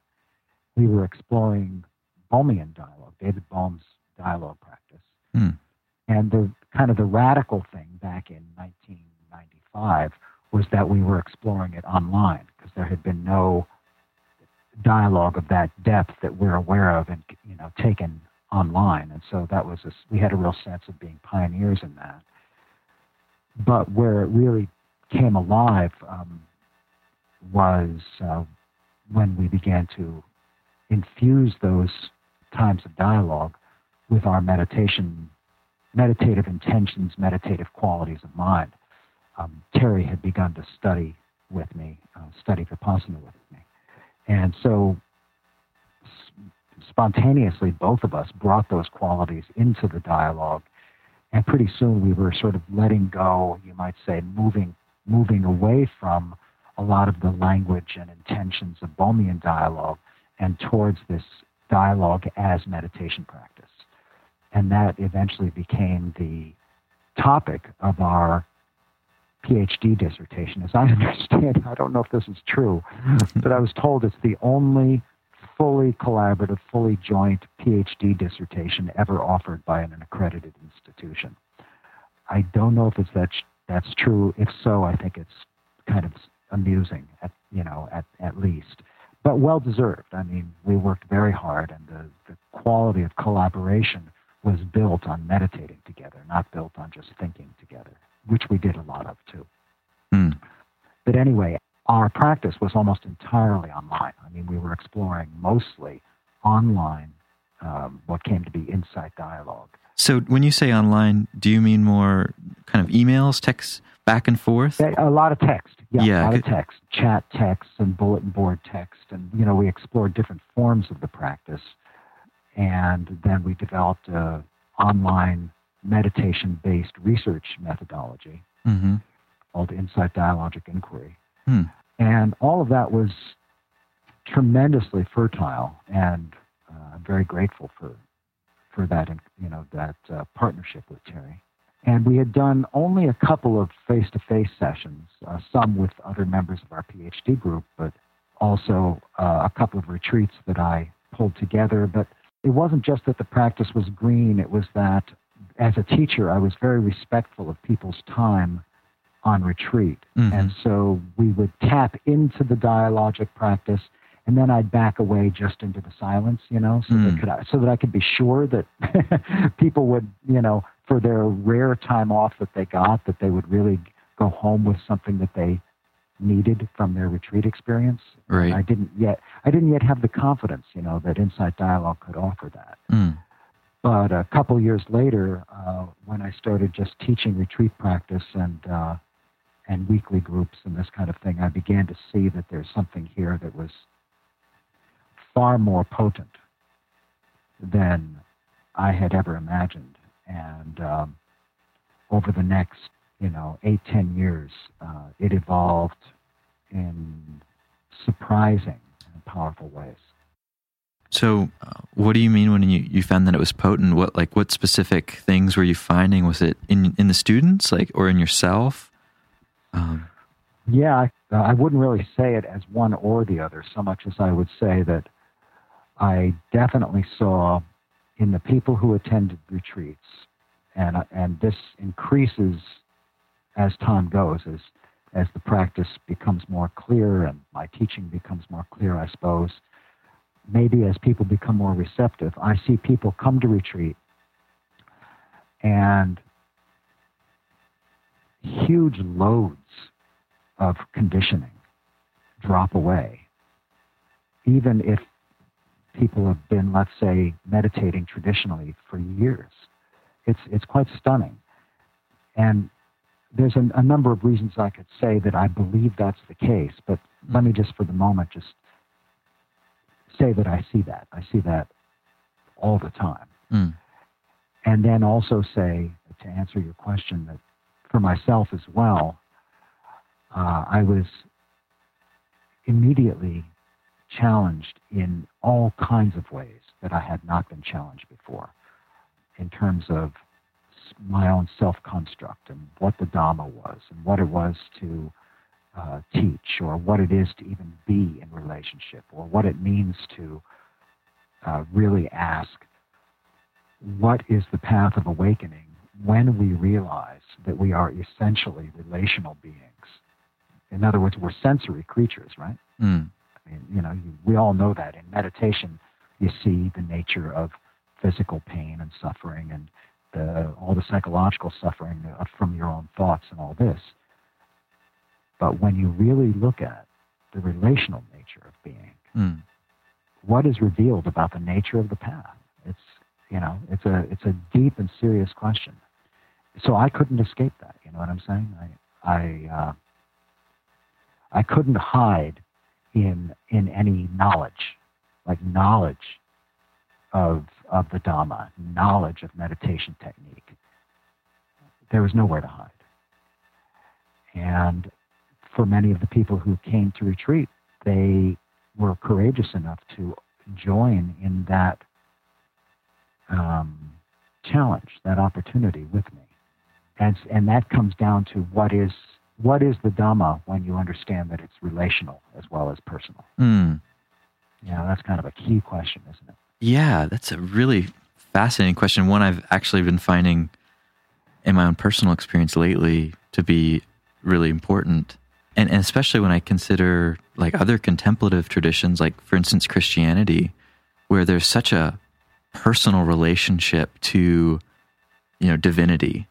We 0.80 0.88
were 0.88 1.04
exploring 1.04 1.84
Bohmian 2.32 2.74
dialogue, 2.74 3.14
David 3.20 3.44
Bohm's 3.52 3.84
dialogue 4.18 4.58
practice. 4.62 5.02
Mm. 5.36 5.58
And 6.08 6.32
the 6.32 6.50
kind 6.76 6.90
of 6.90 6.96
the 6.96 7.04
radical 7.04 7.66
thing 7.74 7.88
back 8.02 8.30
in 8.30 8.44
1995 8.56 10.12
was 10.52 10.66
that 10.72 10.88
we 10.88 11.02
were 11.02 11.20
exploring 11.20 11.74
it 11.74 11.84
online 11.84 12.48
because 12.58 12.72
there 12.76 12.86
had 12.86 13.04
been 13.04 13.24
no 13.24 13.68
dialogue 14.84 15.38
of 15.38 15.48
that 15.50 15.70
depth 15.84 16.14
that 16.22 16.38
we're 16.38 16.56
aware 16.56 16.98
of 16.98 17.10
and 17.10 17.22
you 17.44 17.56
know 17.58 17.70
taken 17.84 18.22
online 18.52 19.12
and 19.12 19.22
so 19.30 19.46
that 19.52 19.66
was 19.66 19.80
a, 19.84 19.92
we 20.10 20.18
had 20.18 20.32
a 20.32 20.36
real 20.36 20.56
sense 20.64 20.84
of 20.88 20.98
being 21.00 21.20
pioneers 21.22 21.80
in 21.84 21.94
that 21.96 22.22
but 23.68 23.92
where 23.92 24.22
it 24.24 24.28
really 24.28 24.70
came 25.12 25.36
alive 25.36 25.92
um, 26.08 26.42
was 27.52 28.00
uh, 28.24 28.44
when 29.12 29.36
we 29.36 29.50
began 29.50 29.88
to 29.98 30.24
infuse 30.90 31.54
those 31.62 31.90
times 32.56 32.82
of 32.86 32.96
dialogue 32.96 33.54
with 34.10 34.26
our 34.26 34.42
meditation 34.42 35.30
meditative 35.94 36.48
intentions 36.48 37.14
meditative 37.18 37.68
qualities 37.74 38.20
of 38.24 38.36
mind 38.36 38.72
um, 39.40 39.64
Terry 39.74 40.04
had 40.04 40.22
begun 40.22 40.54
to 40.56 40.66
study 40.78 41.16
with 41.50 41.74
me, 41.76 41.98
uh, 42.16 42.22
study 42.42 42.66
Vipassana 42.66 43.22
with 43.24 43.34
me. 43.52 43.60
And 44.28 44.54
so 44.62 44.98
spontaneously, 46.90 47.72
both 47.72 48.04
of 48.04 48.14
us 48.14 48.28
brought 48.40 48.70
those 48.70 48.88
qualities 48.92 49.46
into 49.56 49.88
the 49.88 50.02
dialogue. 50.02 50.64
And 51.32 51.46
pretty 51.46 51.70
soon 51.80 52.06
we 52.06 52.14
were 52.14 52.34
sort 52.34 52.56
of 52.56 52.62
letting 52.72 53.10
go, 53.10 53.60
you 53.66 53.74
might 53.74 53.96
say, 54.06 54.22
moving, 54.22 54.76
moving 55.06 55.46
away 55.46 55.90
from 56.00 56.36
a 56.78 56.84
lot 56.84 57.08
of 57.08 57.20
the 57.22 57.32
language 57.32 57.98
and 58.00 58.10
intentions 58.10 58.78
of 58.82 58.90
Bohmian 58.98 59.42
dialogue 59.42 59.98
and 60.40 60.60
towards 60.60 61.00
this 61.10 61.24
dialogue 61.70 62.26
as 62.38 62.66
meditation 62.66 63.26
practice. 63.26 63.70
And 64.52 64.72
that 64.72 64.96
eventually 64.98 65.52
became 65.52 66.14
the 66.18 66.54
topic 67.22 67.70
of 67.80 68.00
our 68.00 68.46
PhD 69.46 69.98
dissertation. 69.98 70.64
As 70.64 70.72
I 70.74 70.84
understand, 70.88 71.64
I 71.66 71.76
don't 71.76 71.94
know 71.94 72.04
if 72.04 72.12
this 72.12 72.28
is 72.28 72.42
true, 72.48 72.84
but 73.36 73.52
I 73.52 73.60
was 73.60 73.72
told 73.80 74.04
it's 74.04 74.16
the 74.24 74.36
only 74.42 75.02
fully 75.58 75.94
collaborative, 75.94 76.58
fully 76.72 76.98
joint 77.06 77.44
PhD 77.62 78.18
dissertation 78.18 78.92
ever 78.98 79.22
offered 79.22 79.64
by 79.66 79.82
an 79.82 79.94
accredited 80.02 80.54
institution. 80.64 81.36
I 82.30 82.42
don't 82.54 82.76
know 82.76 82.88
if 82.88 82.98
it's 82.98 83.10
that 83.16 83.30
that's 83.68 83.94
true. 83.98 84.34
If 84.38 84.50
so, 84.64 84.84
I 84.84 84.96
think 84.96 85.18
it's 85.18 85.46
kind 85.88 86.06
of 86.06 86.14
amusing, 86.52 87.08
at 87.22 87.32
you 87.52 87.64
know, 87.64 87.90
at 87.92 88.06
at 88.20 88.40
least, 88.40 88.82
but 89.24 89.40
well 89.40 89.60
deserved. 89.60 90.14
I 90.14 90.24
mean, 90.24 90.54
we 90.64 90.76
worked 90.76 91.10
very 91.10 91.32
hard, 91.32 91.72
and 91.72 91.88
the 91.88 92.10
the 92.32 92.38
quality 92.52 93.04
of 93.04 93.16
collaboration 93.16 94.10
was 94.44 94.60
built 94.74 95.06
on 95.06 95.28
meditating 95.28 95.82
together, 95.86 96.24
not 96.28 96.50
built 96.52 96.72
on 96.78 96.92
just 96.94 97.10
thinking 97.20 97.54
together 97.60 97.92
which 98.28 98.44
we 98.50 98.58
did 98.58 98.76
a 98.76 98.82
lot 98.84 99.06
of 99.06 99.18
too. 99.32 99.46
Mm. 100.14 100.40
But 101.06 101.16
anyway, 101.16 101.58
our 101.88 102.10
practice 102.10 102.56
was 102.62 102.72
almost 102.76 103.02
entirely 103.06 103.70
online. 103.70 104.14
I 104.26 104.30
mean, 104.30 104.46
we 104.48 104.58
were 104.58 104.74
exploring 104.74 105.30
mostly 105.40 106.02
online 106.44 107.14
um, 107.62 108.02
what 108.06 108.24
came 108.24 108.44
to 108.44 108.52
be 108.52 108.72
insight 108.72 109.12
dialogue. 109.18 109.70
So, 110.00 110.22
when 110.22 110.44
you 110.44 110.52
say 110.52 110.74
online, 110.74 111.28
do 111.38 111.50
you 111.50 111.60
mean 111.60 111.84
more 111.84 112.34
kind 112.66 112.88
of 112.88 112.90
emails, 112.90 113.42
texts 113.42 113.82
back 114.06 114.30
and 114.30 114.40
forth? 114.40 114.80
A 114.80 115.10
lot 115.10 115.34
of 115.34 115.40
text. 115.40 115.76
Yeah, 115.92 116.04
yeah 116.04 116.24
a 116.24 116.26
lot 116.28 116.36
of 116.36 116.46
text, 116.46 116.78
chat 116.90 117.26
text, 117.36 117.70
and 117.80 117.98
bulletin 117.98 118.30
board 118.30 118.60
text, 118.64 119.02
and 119.10 119.30
you 119.38 119.44
know, 119.44 119.56
we 119.56 119.68
explored 119.68 120.14
different 120.14 120.42
forms 120.56 120.86
of 120.90 121.02
the 121.02 121.08
practice, 121.08 121.62
and 122.56 123.20
then 123.26 123.44
we 123.44 123.56
developed 123.56 124.08
a 124.08 124.42
online 124.80 125.52
meditation 125.84 126.58
based 126.64 126.94
research 127.02 127.58
methodology 127.60 128.42
mm-hmm. 128.66 128.96
called 129.52 129.72
Insight 129.72 130.14
Dialogic 130.14 130.68
Inquiry. 130.68 131.18
Hmm. 131.46 131.64
And 131.98 132.36
all 132.40 132.62
of 132.62 132.70
that 132.70 132.94
was 132.94 133.10
tremendously 134.26 135.06
fertile, 135.14 135.76
and 135.94 136.32
uh, 136.72 136.96
I'm 136.96 137.04
very 137.06 137.26
grateful 137.26 137.70
for, 137.78 137.98
for 138.80 138.88
that, 138.88 139.10
you 139.44 139.50
know, 139.50 139.66
that 139.74 139.96
uh, 140.10 140.24
partnership 140.36 140.84
with 140.90 141.04
Terry. 141.04 141.42
And 141.84 142.06
we 142.06 142.16
had 142.16 142.32
done 142.32 142.66
only 142.74 143.10
a 143.10 143.14
couple 143.26 143.62
of 143.62 143.70
face-to-face 143.86 144.52
sessions, 144.58 145.10
uh, 145.28 145.40
some 145.52 145.76
with 145.76 145.92
other 146.06 146.26
members 146.26 146.60
of 146.64 146.72
our 146.72 146.84
PhD 146.84 147.38
group, 147.38 147.66
but 147.78 147.92
also 148.40 149.02
uh, 149.18 149.42
a 149.44 149.52
couple 149.58 149.80
of 149.80 149.90
retreats 149.90 150.32
that 150.48 150.60
I 150.60 150.90
pulled 151.12 151.36
together. 151.36 151.92
But 151.94 152.08
it 152.46 152.52
wasn't 152.52 152.86
just 152.86 153.06
that 153.06 153.18
the 153.18 153.26
practice 153.26 153.68
was 153.76 153.90
green; 153.94 154.40
it 154.40 154.50
was 154.50 154.64
that 154.76 155.04
as 155.58 155.74
a 155.76 155.84
teacher, 155.84 156.32
I 156.32 156.38
was 156.38 156.54
very 156.62 156.80
respectful 156.80 157.50
of 157.50 157.62
people's 157.64 158.02
time 158.08 158.64
on 159.26 159.44
retreat, 159.44 160.00
mm-hmm. 160.18 160.34
and 160.34 160.52
so 160.64 161.02
we 161.18 161.34
would 161.34 161.52
tap 161.62 162.00
into 162.06 162.46
the 162.46 162.56
dialogic 162.56 163.28
practice 163.36 163.82
and 164.30 164.38
then 164.38 164.52
I'd 164.52 164.70
back 164.70 165.00
away 165.00 165.32
just 165.36 165.64
into 165.64 165.82
the 165.82 165.92
silence, 166.00 166.42
you 166.50 166.60
know, 166.60 166.84
so 166.88 166.94
mm. 166.94 167.10
that 167.10 167.20
could 167.20 167.48
so 167.52 167.58
that 167.58 167.68
I 167.68 167.76
could 167.76 167.92
be 167.92 168.00
sure 168.16 168.46
that 168.46 169.56
people 169.58 169.88
would, 169.88 170.08
you 170.28 170.40
know, 170.40 170.64
for 170.88 171.00
their 171.00 171.24
rare 171.24 171.74
time 171.74 172.12
off 172.12 172.34
that 172.40 172.50
they 172.54 172.66
got, 172.66 173.04
that 173.08 173.16
they 173.20 173.32
would 173.32 173.50
really 173.50 173.80
go 174.20 174.30
home 174.30 174.66
with 174.66 174.78
something 174.88 175.18
that 175.18 175.32
they 175.36 175.60
needed 176.20 176.70
from 176.78 176.94
their 176.94 177.10
retreat 177.10 177.44
experience. 177.44 178.02
Right. 178.28 178.54
I 178.54 178.62
didn't 178.62 178.92
yet 179.00 179.20
I 179.46 179.50
didn't 179.50 179.72
yet 179.72 179.82
have 179.82 180.04
the 180.04 180.08
confidence, 180.08 180.66
you 180.76 180.84
know, 180.84 181.02
that 181.04 181.18
Insight 181.18 181.58
Dialogue 181.58 181.98
could 182.00 182.16
offer 182.16 182.52
that. 182.54 182.78
Mm. 182.92 183.18
But 183.82 184.12
a 184.12 184.28
couple 184.32 184.62
years 184.62 184.84
later, 184.90 185.44
uh, 185.52 185.88
when 186.06 186.22
I 186.22 186.30
started 186.38 186.72
just 186.72 186.92
teaching 187.04 187.36
retreat 187.36 187.72
practice 187.80 188.26
and 188.36 188.60
uh, 188.72 188.98
and 189.68 189.90
weekly 189.90 190.20
groups 190.20 190.60
and 190.66 190.78
this 190.78 190.88
kind 190.96 191.10
of 191.10 191.16
thing, 191.24 191.40
I 191.42 191.50
began 191.50 191.88
to 191.88 191.96
see 192.14 192.30
that 192.30 192.46
there's 192.52 192.68
something 192.76 193.10
here 193.16 193.40
that 193.42 193.56
was 193.56 193.72
far 195.40 195.58
more 195.58 195.86
potent 195.86 196.36
than 197.62 198.20
I 198.76 198.92
had 198.92 199.14
ever 199.14 199.38
imagined. 199.38 199.96
And 200.28 200.82
um, 200.82 201.16
over 202.12 202.34
the 202.34 202.44
next, 202.44 202.90
you 203.22 203.30
know, 203.30 203.58
eight, 203.64 203.80
ten 203.90 204.18
years, 204.18 204.52
uh, 204.82 205.08
it 205.18 205.32
evolved 205.32 206.04
in 206.72 207.42
surprising 208.06 208.82
and 209.14 209.24
powerful 209.26 209.70
ways. 209.70 209.96
So, 211.10 211.50
uh, 211.66 211.84
what 211.94 212.14
do 212.16 212.20
you 212.20 212.30
mean 212.30 212.52
when 212.52 212.64
you, 212.64 212.82
you 212.92 213.02
found 213.02 213.26
that 213.26 213.34
it 213.34 213.40
was 213.40 213.54
potent? 213.54 213.94
What 213.96 214.18
like 214.18 214.36
what 214.36 214.52
specific 214.52 215.12
things 215.26 215.56
were 215.56 215.64
you 215.64 215.74
finding? 215.74 216.26
Was 216.26 216.42
it 216.42 216.58
in 216.68 216.94
in 216.98 217.08
the 217.08 217.14
students, 217.14 217.72
like, 217.72 217.92
or 217.96 218.10
in 218.10 218.20
yourself? 218.20 218.92
Um, 219.72 220.06
yeah, 220.68 220.98
I, 220.98 221.12
I 221.32 221.54
wouldn't 221.54 221.82
really 221.82 222.06
say 222.18 222.36
it 222.36 222.44
as 222.44 222.62
one 222.74 222.94
or 222.94 223.24
the 223.24 223.40
other, 223.40 223.64
so 223.74 223.82
much 223.82 224.02
as 224.06 224.16
I 224.20 224.34
would 224.34 224.50
say 224.60 224.84
that 224.84 225.08
I 226.00 226.34
definitely 226.54 227.06
saw 227.18 227.62
in 228.18 228.32
the 228.32 228.40
people 228.40 228.76
who 228.76 228.94
attended 228.94 229.40
retreats, 229.50 230.00
and 230.76 230.98
and 231.12 231.40
this 231.42 231.56
increases 231.78 232.56
as 233.58 233.76
time 233.78 234.10
goes, 234.10 234.40
as 234.46 234.60
as 235.14 235.28
the 235.34 235.40
practice 235.40 235.88
becomes 236.08 236.44
more 236.48 236.72
clear 236.76 237.26
and 237.26 237.42
my 237.54 237.68
teaching 237.78 238.08
becomes 238.08 238.44
more 238.50 238.66
clear, 238.72 238.98
I 238.98 239.08
suppose. 239.08 239.50
Maybe 240.52 240.84
as 240.84 240.96
people 241.02 241.26
become 241.26 241.56
more 241.56 241.74
receptive, 241.74 242.34
I 242.42 242.56
see 242.66 242.78
people 242.78 243.16
come 243.20 243.40
to 243.40 243.48
retreat 243.48 243.96
and 245.62 246.20
huge 248.42 248.98
loads 249.00 249.58
of 250.58 250.76
conditioning 250.94 251.52
drop 252.42 252.74
away. 252.74 253.20
Even 254.46 254.82
if 254.82 255.00
people 255.94 256.28
have 256.28 256.50
been, 256.50 256.72
let's 256.74 256.90
say, 257.00 257.34
meditating 257.50 258.06
traditionally 258.06 258.76
for 258.90 259.00
years. 259.00 259.52
It's, 260.26 260.40
it's 260.52 260.66
quite 260.66 260.88
stunning. 260.98 261.38
And 262.36 262.70
there's 263.36 263.56
a, 263.56 263.70
a 263.76 263.84
number 263.84 264.12
of 264.12 264.24
reasons 264.24 264.54
I 264.58 264.70
could 264.70 264.86
say 265.00 265.20
that 265.24 265.36
I 265.36 265.48
believe 265.48 265.94
that's 265.98 266.20
the 266.28 266.36
case, 266.36 266.74
but 266.88 267.00
let 267.32 267.44
me 267.44 267.52
just 267.52 267.76
for 267.76 267.84
the 267.84 267.94
moment 267.94 268.30
just 268.32 268.48
say 270.18 270.34
that 270.34 270.48
I 270.48 270.66
see 270.72 270.82
that. 270.84 271.08
I 271.12 271.22
see 271.32 271.40
that 271.42 271.68
all 272.58 272.80
the 272.80 272.90
time. 272.92 273.26
Mm. 273.52 273.76
And 274.66 274.84
then 274.84 275.04
also 275.04 275.42
say, 275.56 275.92
to 276.22 276.28
answer 276.28 276.60
your 276.60 276.74
question, 276.74 277.26
that 277.28 277.38
for 277.90 278.00
myself 278.00 278.50
as 278.54 278.62
well, 278.74 279.20
uh, 280.36 280.66
I 280.70 280.84
was 280.84 281.06
immediately 282.66 283.44
challenged 284.10 284.80
in 284.92 285.28
all 285.42 285.74
kinds 285.80 286.16
of 286.18 286.30
ways 286.32 286.62
that 286.82 286.94
I 286.94 287.00
had 287.00 287.24
not 287.24 287.50
been 287.50 287.62
challenged 287.62 288.06
before 288.10 288.50
in 289.38 289.50
terms 289.50 289.86
of 289.90 290.12
my 291.08 291.30
own 291.30 291.48
self 291.58 291.76
construct 291.84 292.50
and 292.50 292.68
what 292.80 292.96
the 293.00 293.06
Dhamma 293.06 293.50
was 293.52 293.80
and 293.90 294.04
what 294.04 294.20
it 294.20 294.28
was 294.28 294.56
to 294.80 295.12
uh, 295.78 296.02
teach 296.14 296.60
or 296.62 296.78
what 296.78 297.00
it 297.00 297.12
is 297.12 297.28
to 297.38 297.46
even 297.46 297.74
be 297.88 298.22
in 298.22 298.28
relationship 298.32 299.04
or 299.12 299.26
what 299.26 299.46
it 299.46 299.62
means 299.62 299.96
to 300.18 300.42
uh, 301.46 301.64
really 301.72 302.10
ask 302.12 302.50
what 304.00 304.22
is 304.28 304.44
the 304.52 304.58
path 304.58 304.98
of 304.98 305.08
awakening 305.08 305.66
when 306.04 306.38
we 306.38 306.48
realize 306.48 307.22
that 307.46 307.58
we 307.58 307.72
are 307.72 307.94
essentially 307.94 308.72
relational 308.76 309.38
beings. 309.42 309.56
In 310.72 310.84
other 310.84 311.00
words, 311.00 311.16
we're 311.18 311.32
sensory 311.42 311.84
creatures, 311.84 312.32
right? 312.38 312.58
Mm 312.82 313.10
you 313.74 313.82
know, 313.82 313.92
you, 313.92 314.14
we 314.26 314.36
all 314.36 314.54
know 314.54 314.74
that 314.76 314.96
in 314.96 315.02
meditation, 315.12 315.80
you 316.20 316.30
see 316.44 316.72
the 316.76 316.82
nature 316.82 317.34
of 317.34 317.52
physical 318.02 318.42
pain 318.46 318.78
and 318.82 318.92
suffering 319.02 319.50
and 319.52 319.70
the, 320.14 320.54
all 320.60 320.74
the 320.74 320.84
psychological 320.90 321.54
suffering 321.62 322.04
from 322.38 322.56
your 322.56 322.68
own 322.68 322.90
thoughts 322.98 323.26
and 323.32 323.40
all 323.40 323.56
this. 323.60 323.80
But 325.40 325.62
when 325.62 325.76
you 325.76 325.90
really 325.90 326.34
look 326.34 326.62
at 326.62 326.86
the 327.34 327.40
relational 327.40 328.04
nature 328.14 328.46
of 328.46 328.54
being, 328.64 328.92
mm. 329.16 329.42
what 330.26 330.46
is 330.46 330.62
revealed 330.62 331.08
about 331.08 331.32
the 331.32 331.40
nature 331.40 331.80
of 331.80 331.90
the 331.90 331.96
path? 331.96 332.36
It's 332.66 332.78
you 333.30 333.40
know, 333.40 333.60
it's 333.72 333.86
a 333.86 334.06
it's 334.12 334.24
a 334.26 334.36
deep 334.54 334.80
and 334.80 334.90
serious 335.00 335.30
question. 335.36 335.76
So 336.66 336.76
I 336.76 336.90
couldn't 336.90 337.20
escape 337.20 337.54
that. 337.62 337.76
You 337.86 337.92
know 337.92 338.00
what 338.00 338.10
I'm 338.10 338.22
saying? 338.28 338.54
I 339.04 339.14
I 339.14 339.56
uh, 339.56 339.74
I 341.32 341.44
couldn't 341.44 341.78
hide 341.78 342.42
in 342.94 343.34
in 343.50 343.70
any 343.70 344.10
knowledge, 344.16 344.78
like 345.28 345.42
knowledge 345.44 345.98
of 347.14 347.46
of 347.72 347.86
the 347.92 348.00
Dhamma, 348.00 348.50
knowledge 348.58 349.24
of 349.24 349.30
meditation 349.36 349.96
technique. 350.04 350.52
There 351.92 352.02
was 352.02 352.14
nowhere 352.14 352.42
to 352.42 352.48
hide. 352.48 352.70
And 354.36 354.92
for 355.56 355.66
many 355.66 355.92
of 355.92 356.00
the 356.00 356.08
people 356.08 356.38
who 356.38 356.58
came 356.64 356.94
to 357.00 357.06
retreat, 357.06 357.50
they 357.86 358.38
were 358.78 358.96
courageous 358.96 359.48
enough 359.54 359.80
to 359.96 360.16
join 360.56 361.16
in 361.22 361.46
that 361.50 361.80
um, 363.30 363.92
challenge, 364.44 364.90
that 365.04 365.20
opportunity 365.20 365.86
with 365.94 366.06
me. 366.14 366.22
And, 367.00 367.16
and 367.32 367.48
that 367.48 367.70
comes 367.70 367.94
down 367.96 368.26
to 368.34 368.40
what 368.54 368.74
is 368.74 368.92
what 369.42 369.64
is 369.64 369.76
the 369.84 369.90
Dhamma 369.90 370.42
when 370.46 370.66
you 370.66 370.76
understand 370.76 371.30
that 371.32 371.40
it's 371.40 371.54
relational 371.62 372.22
as 372.38 372.44
well 372.52 372.70
as 372.70 372.78
personal? 372.86 373.24
Mm. 373.40 373.82
Yeah, 374.66 374.86
that's 374.86 375.02
kind 375.02 375.20
of 375.20 375.26
a 375.26 375.32
key 375.32 375.62
question, 375.62 376.02
isn't 376.10 376.30
it? 376.30 376.36
Yeah, 376.60 377.06
that's 377.06 377.32
a 377.32 377.40
really 377.40 377.88
fascinating 378.16 378.76
question. 378.76 379.08
One 379.08 379.22
I've 379.22 379.46
actually 379.50 379.82
been 379.82 379.98
finding 379.98 380.50
in 381.46 381.56
my 381.56 381.66
own 381.66 381.76
personal 381.76 382.14
experience 382.14 382.56
lately 382.56 383.14
to 383.32 383.42
be 383.42 383.82
really 384.24 384.50
important. 384.50 385.18
And, 385.56 385.70
and 385.70 385.80
especially 385.80 386.20
when 386.20 386.32
I 386.32 386.40
consider 386.40 387.18
like 387.38 387.60
other 387.60 387.78
contemplative 387.78 388.50
traditions, 388.50 389.00
like 389.00 389.20
for 389.22 389.38
instance, 389.38 389.68
Christianity, 389.68 390.52
where 391.08 391.24
there's 391.24 391.48
such 391.48 391.72
a 391.72 391.98
personal 392.54 393.04
relationship 393.04 393.98
to, 394.02 394.60
you 395.40 395.48
know, 395.48 395.56
divinity 395.56 396.28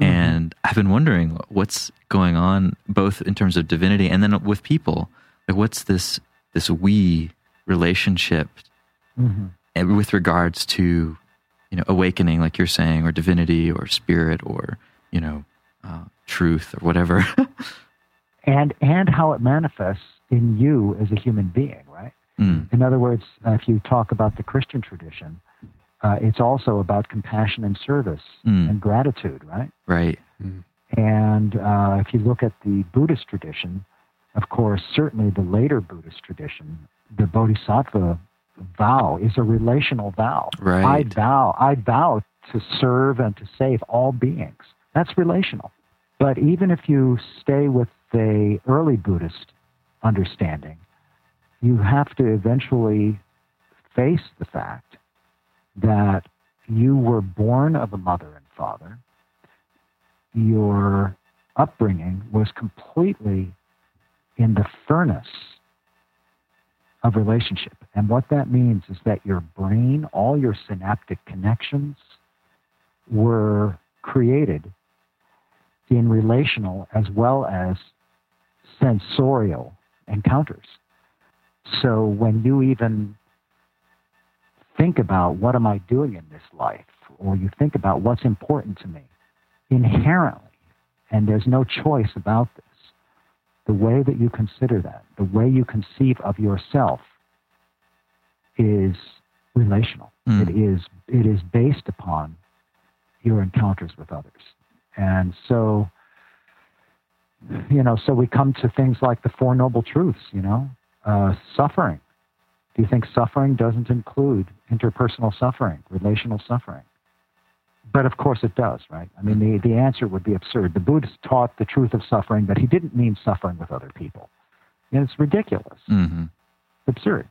Mm-hmm. 0.00 0.12
And 0.12 0.54
I've 0.64 0.74
been 0.74 0.90
wondering 0.90 1.38
what's 1.48 1.92
going 2.08 2.36
on 2.36 2.76
both 2.88 3.22
in 3.22 3.34
terms 3.34 3.56
of 3.56 3.68
divinity 3.68 4.10
and 4.10 4.22
then 4.22 4.42
with 4.42 4.62
people. 4.62 5.08
Like 5.48 5.56
what's 5.56 5.84
this 5.84 6.18
this 6.52 6.70
we 6.70 7.30
relationship 7.66 8.48
mm-hmm. 9.18 9.96
with 9.96 10.12
regards 10.12 10.66
to 10.66 11.16
you 11.70 11.76
know 11.76 11.84
awakening 11.88 12.40
like 12.40 12.56
you're 12.56 12.66
saying 12.66 13.04
or 13.04 13.12
divinity 13.12 13.70
or 13.70 13.86
spirit 13.86 14.40
or 14.44 14.78
you 15.10 15.20
know 15.20 15.44
uh, 15.82 16.04
truth 16.26 16.74
or 16.74 16.86
whatever 16.86 17.26
and 18.44 18.72
and 18.80 19.08
how 19.08 19.32
it 19.32 19.40
manifests 19.40 20.04
in 20.30 20.56
you 20.58 20.96
as 21.00 21.10
a 21.10 21.20
human 21.20 21.48
being 21.48 21.82
right 21.88 22.12
mm. 22.38 22.72
in 22.72 22.80
other 22.80 22.98
words 22.98 23.24
uh, 23.46 23.50
if 23.52 23.66
you 23.66 23.80
talk 23.80 24.12
about 24.12 24.36
the 24.36 24.42
christian 24.42 24.80
tradition 24.80 25.40
uh, 26.04 26.16
it's 26.20 26.38
also 26.38 26.78
about 26.78 27.08
compassion 27.08 27.64
and 27.64 27.78
service 27.84 28.20
mm. 28.46 28.68
and 28.68 28.80
gratitude, 28.80 29.42
right? 29.44 29.70
Right. 29.86 30.18
Mm. 30.42 30.62
And 30.96 31.56
uh, 31.56 32.02
if 32.06 32.12
you 32.12 32.20
look 32.20 32.42
at 32.42 32.52
the 32.64 32.84
Buddhist 32.92 33.26
tradition, 33.26 33.84
of 34.34 34.50
course, 34.50 34.82
certainly 34.94 35.30
the 35.30 35.40
later 35.40 35.80
Buddhist 35.80 36.22
tradition, 36.22 36.78
the 37.18 37.26
Bodhisattva 37.26 38.20
vow 38.76 39.18
is 39.20 39.32
a 39.38 39.42
relational 39.42 40.10
vow. 40.10 40.50
Right. 40.60 40.84
I 40.84 41.02
vow, 41.14 41.56
I 41.58 41.74
vow 41.74 42.22
to 42.52 42.60
serve 42.78 43.18
and 43.18 43.34
to 43.38 43.48
save 43.58 43.82
all 43.84 44.12
beings. 44.12 44.62
That's 44.94 45.16
relational. 45.16 45.72
But 46.20 46.36
even 46.38 46.70
if 46.70 46.80
you 46.86 47.18
stay 47.40 47.68
with 47.68 47.88
the 48.12 48.60
early 48.68 48.96
Buddhist 48.96 49.52
understanding, 50.02 50.76
you 51.62 51.78
have 51.78 52.14
to 52.16 52.26
eventually 52.26 53.18
face 53.96 54.20
the 54.38 54.44
fact 54.44 54.93
that 55.76 56.22
you 56.68 56.96
were 56.96 57.20
born 57.20 57.76
of 57.76 57.92
a 57.92 57.98
mother 57.98 58.32
and 58.36 58.44
father. 58.56 58.98
Your 60.34 61.16
upbringing 61.56 62.22
was 62.32 62.48
completely 62.56 63.54
in 64.36 64.54
the 64.54 64.64
furnace 64.88 65.26
of 67.02 67.16
relationship. 67.16 67.76
And 67.94 68.08
what 68.08 68.24
that 68.30 68.50
means 68.50 68.82
is 68.88 68.96
that 69.04 69.24
your 69.24 69.40
brain, 69.40 70.06
all 70.12 70.38
your 70.38 70.56
synaptic 70.66 71.24
connections 71.26 71.96
were 73.10 73.78
created 74.02 74.72
in 75.90 76.08
relational 76.08 76.88
as 76.94 77.04
well 77.14 77.44
as 77.44 77.76
sensorial 78.80 79.74
encounters. 80.08 80.64
So 81.82 82.06
when 82.06 82.42
you 82.42 82.62
even 82.62 83.16
think 84.84 84.98
about 84.98 85.36
what 85.36 85.54
am 85.54 85.66
I 85.66 85.78
doing 85.88 86.14
in 86.14 86.24
this 86.30 86.42
life, 86.52 86.84
or 87.18 87.36
you 87.36 87.48
think 87.58 87.74
about 87.74 88.02
what's 88.02 88.22
important 88.24 88.78
to 88.80 88.86
me, 88.88 89.00
inherently, 89.70 90.50
and 91.10 91.26
there's 91.26 91.46
no 91.46 91.64
choice 91.64 92.10
about 92.16 92.48
this, 92.54 92.64
the 93.66 93.72
way 93.72 94.02
that 94.02 94.20
you 94.20 94.28
consider 94.28 94.82
that, 94.82 95.04
the 95.16 95.24
way 95.24 95.48
you 95.48 95.64
conceive 95.64 96.20
of 96.22 96.38
yourself 96.38 97.00
is 98.58 98.94
relational. 99.54 100.12
Mm. 100.28 100.42
It 100.42 100.50
is 100.54 100.80
it 101.08 101.26
is 101.26 101.40
based 101.50 101.88
upon 101.88 102.36
your 103.22 103.42
encounters 103.42 103.92
with 103.96 104.12
others. 104.12 104.42
And 104.98 105.32
so 105.48 105.88
you 107.70 107.82
know, 107.82 107.96
so 108.04 108.12
we 108.12 108.26
come 108.26 108.52
to 108.60 108.68
things 108.76 108.98
like 109.00 109.22
the 109.22 109.30
Four 109.38 109.54
Noble 109.54 109.82
Truths, 109.82 110.18
you 110.32 110.42
know, 110.42 110.68
uh, 111.06 111.34
suffering. 111.56 112.00
Do 112.74 112.82
you 112.82 112.88
think 112.88 113.04
suffering 113.14 113.54
doesn't 113.54 113.88
include 113.88 114.48
interpersonal 114.72 115.32
suffering, 115.38 115.82
relational 115.90 116.40
suffering? 116.46 116.82
But 117.92 118.06
of 118.06 118.16
course 118.16 118.40
it 118.42 118.54
does, 118.56 118.80
right? 118.90 119.08
I 119.18 119.22
mean, 119.22 119.38
the, 119.38 119.68
the 119.68 119.74
answer 119.74 120.08
would 120.08 120.24
be 120.24 120.34
absurd. 120.34 120.74
The 120.74 120.80
Buddhist 120.80 121.14
taught 121.22 121.56
the 121.58 121.64
truth 121.64 121.94
of 121.94 122.02
suffering, 122.08 122.46
but 122.46 122.58
he 122.58 122.66
didn't 122.66 122.96
mean 122.96 123.16
suffering 123.24 123.58
with 123.58 123.70
other 123.70 123.90
people. 123.94 124.28
And 124.90 125.08
it's 125.08 125.18
ridiculous, 125.18 125.78
Mm-hmm. 125.88 126.24
absurd. 126.88 127.28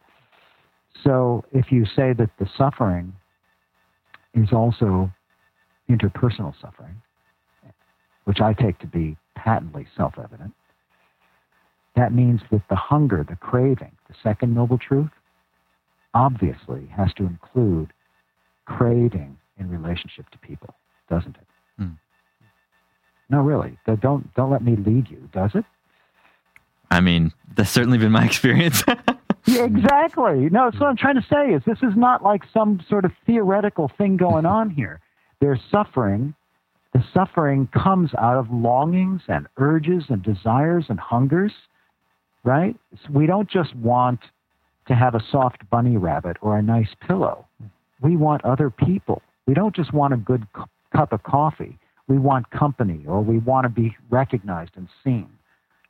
So 1.04 1.44
if 1.52 1.72
you 1.72 1.86
say 1.86 2.14
that 2.14 2.30
the 2.40 2.48
suffering 2.58 3.14
is 4.34 4.54
also 4.54 5.12
interpersonal 5.90 6.54
suffering, 6.62 7.02
which 8.26 8.40
I 8.40 8.54
take 8.54 8.80
to 8.80 8.88
be 8.88 9.18
patently 9.36 9.88
self 9.98 10.14
evident, 10.18 10.54
that 11.96 12.14
means 12.14 12.42
that 12.52 12.62
the 12.70 12.76
hunger, 12.76 13.26
the 13.28 13.36
craving, 13.36 13.92
the 14.08 14.16
second 14.24 14.54
noble 14.54 14.78
truth, 14.78 15.10
obviously 16.13 16.88
has 16.96 17.13
to 17.15 17.24
include 17.24 17.91
craving 18.65 19.38
in 19.60 19.70
relationship 19.70 20.29
to 20.29 20.38
people, 20.39 20.75
doesn't 21.10 21.36
it? 21.36 21.48
Hmm. 21.77 21.89
No, 23.29 23.41
really. 23.41 23.77
Don't 23.86 24.34
don't 24.36 24.51
let 24.51 24.63
me 24.63 24.75
lead 24.75 25.10
you, 25.10 25.29
does 25.34 25.51
it? 25.55 25.65
I 26.91 27.01
mean, 27.01 27.34
that's 27.55 27.72
certainly 27.72 27.98
been 27.98 28.12
my 28.12 28.25
experience. 28.25 28.84
Yeah, 29.46 29.65
exactly. 29.65 30.50
No, 30.50 30.70
that's 30.70 30.79
what 30.79 30.88
I'm 30.88 30.98
trying 30.98 31.15
to 31.15 31.27
say 31.29 31.53
is 31.53 31.62
this 31.65 31.79
is 31.84 31.98
not 31.98 32.24
like 32.24 32.43
some 32.53 32.82
sort 32.88 33.03
of 33.03 33.12
theoretical 33.25 33.91
thing 33.98 34.15
going 34.15 34.46
on 34.46 34.70
here. 34.70 35.01
There's 35.41 35.60
suffering. 35.70 36.34
The 36.93 37.03
suffering 37.13 37.67
comes 37.67 38.12
out 38.17 38.38
of 38.38 38.50
longings 38.51 39.22
and 39.27 39.48
urges 39.58 40.05
and 40.08 40.24
desires 40.24 40.86
and 40.88 41.00
hungers, 41.00 41.52
right? 42.43 42.76
So 42.95 43.12
we 43.12 43.26
don't 43.26 43.49
just 43.49 43.76
want 43.76 44.21
to 44.88 44.96
have 44.96 45.15
a 45.15 45.22
soft 45.32 45.69
bunny 45.69 45.98
rabbit 45.98 46.38
or 46.41 46.58
a 46.58 46.62
nice 46.62 46.89
pillow. 47.08 47.46
We 48.02 48.17
want 48.17 48.43
other 48.43 48.69
people. 48.69 49.22
We 49.48 49.54
don't 49.54 49.76
just 49.76 49.93
want 49.93 50.13
a 50.13 50.17
good 50.17 50.46
cu- 50.54 50.65
cup 50.96 51.13
of 51.13 51.24
coffee. 51.24 51.78
We 52.08 52.17
want 52.17 52.50
company 52.52 53.06
or 53.08 53.22
we 53.22 53.39
want 53.39 53.63
to 53.63 53.69
be 53.69 53.96
recognized 54.10 54.72
and 54.76 54.89
seen, 55.04 55.30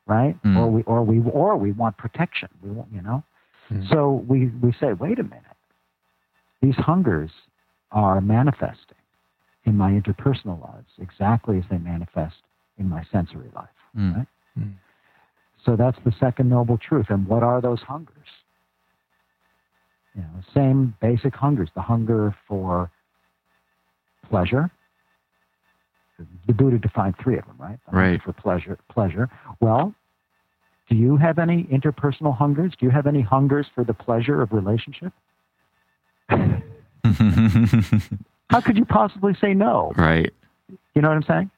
right? 0.06 0.42
Mm. 0.44 0.58
Or 0.58 0.70
we 0.70 0.84
or 0.84 1.04
we 1.04 1.20
or 1.32 1.58
we 1.58 1.72
want 1.72 1.98
protection. 1.98 2.50
We 2.62 2.70
want, 2.70 2.90
you 2.94 3.02
know. 3.02 3.24
Mm. 3.72 3.90
So 3.90 4.24
we, 4.28 4.48
we 4.62 4.74
say, 4.80 4.94
wait 4.94 5.20
a 5.20 5.24
minute. 5.24 5.44
These 6.62 6.76
hungers 6.76 7.32
are 7.92 8.22
manifesting 8.22 8.98
in 9.66 9.76
my 9.76 9.92
interpersonal 9.92 10.62
lives 10.62 10.90
exactly 11.00 11.58
as 11.58 11.64
they 11.70 11.78
manifest 11.78 12.36
in 12.78 12.90
my 12.90 13.04
sensory 13.12 13.50
life. 13.56 13.68
Mm. 13.98 14.18
Right? 14.18 14.28
Mm. 14.60 14.74
So 15.66 15.76
that's 15.76 15.98
the 16.06 16.14
second 16.20 16.50
noble 16.50 16.78
truth. 16.78 17.08
And 17.10 17.28
what 17.28 17.44
are 17.44 17.62
those 17.62 17.82
hungers? 17.82 18.28
You 20.16 20.22
know, 20.22 20.30
same 20.54 20.96
basic 21.02 21.36
hungers. 21.36 21.70
The 21.76 21.82
hunger 21.82 22.36
for 22.48 22.92
pleasure. 24.30 24.70
The 26.48 26.54
Buddha 26.54 26.78
defined 26.78 27.16
three 27.22 27.38
of 27.38 27.46
them, 27.46 27.56
right? 27.58 27.80
The 27.90 27.98
Right. 27.98 28.22
For 28.22 28.34
pleasure, 28.34 28.78
pleasure. 28.90 29.30
Well, 29.60 29.96
do 30.90 30.96
you 30.96 31.18
have 31.18 31.40
any 31.40 31.64
interpersonal 31.66 32.38
hungers? 32.38 32.74
Do 32.80 32.86
you 32.86 32.92
have 32.92 33.08
any 33.08 33.22
hungers 33.22 33.66
for 33.74 33.84
the 33.84 33.94
pleasure 33.94 34.42
of 34.42 34.52
relationship? 34.52 35.12
How 36.30 36.62
could 38.62 38.78
you 38.78 38.86
possibly 38.86 39.34
say 39.42 39.54
no? 39.54 39.92
right. 39.98 40.32
You 40.96 41.02
know 41.02 41.10
what 41.10 41.18
I'm 41.18 41.24
saying? 41.24 41.52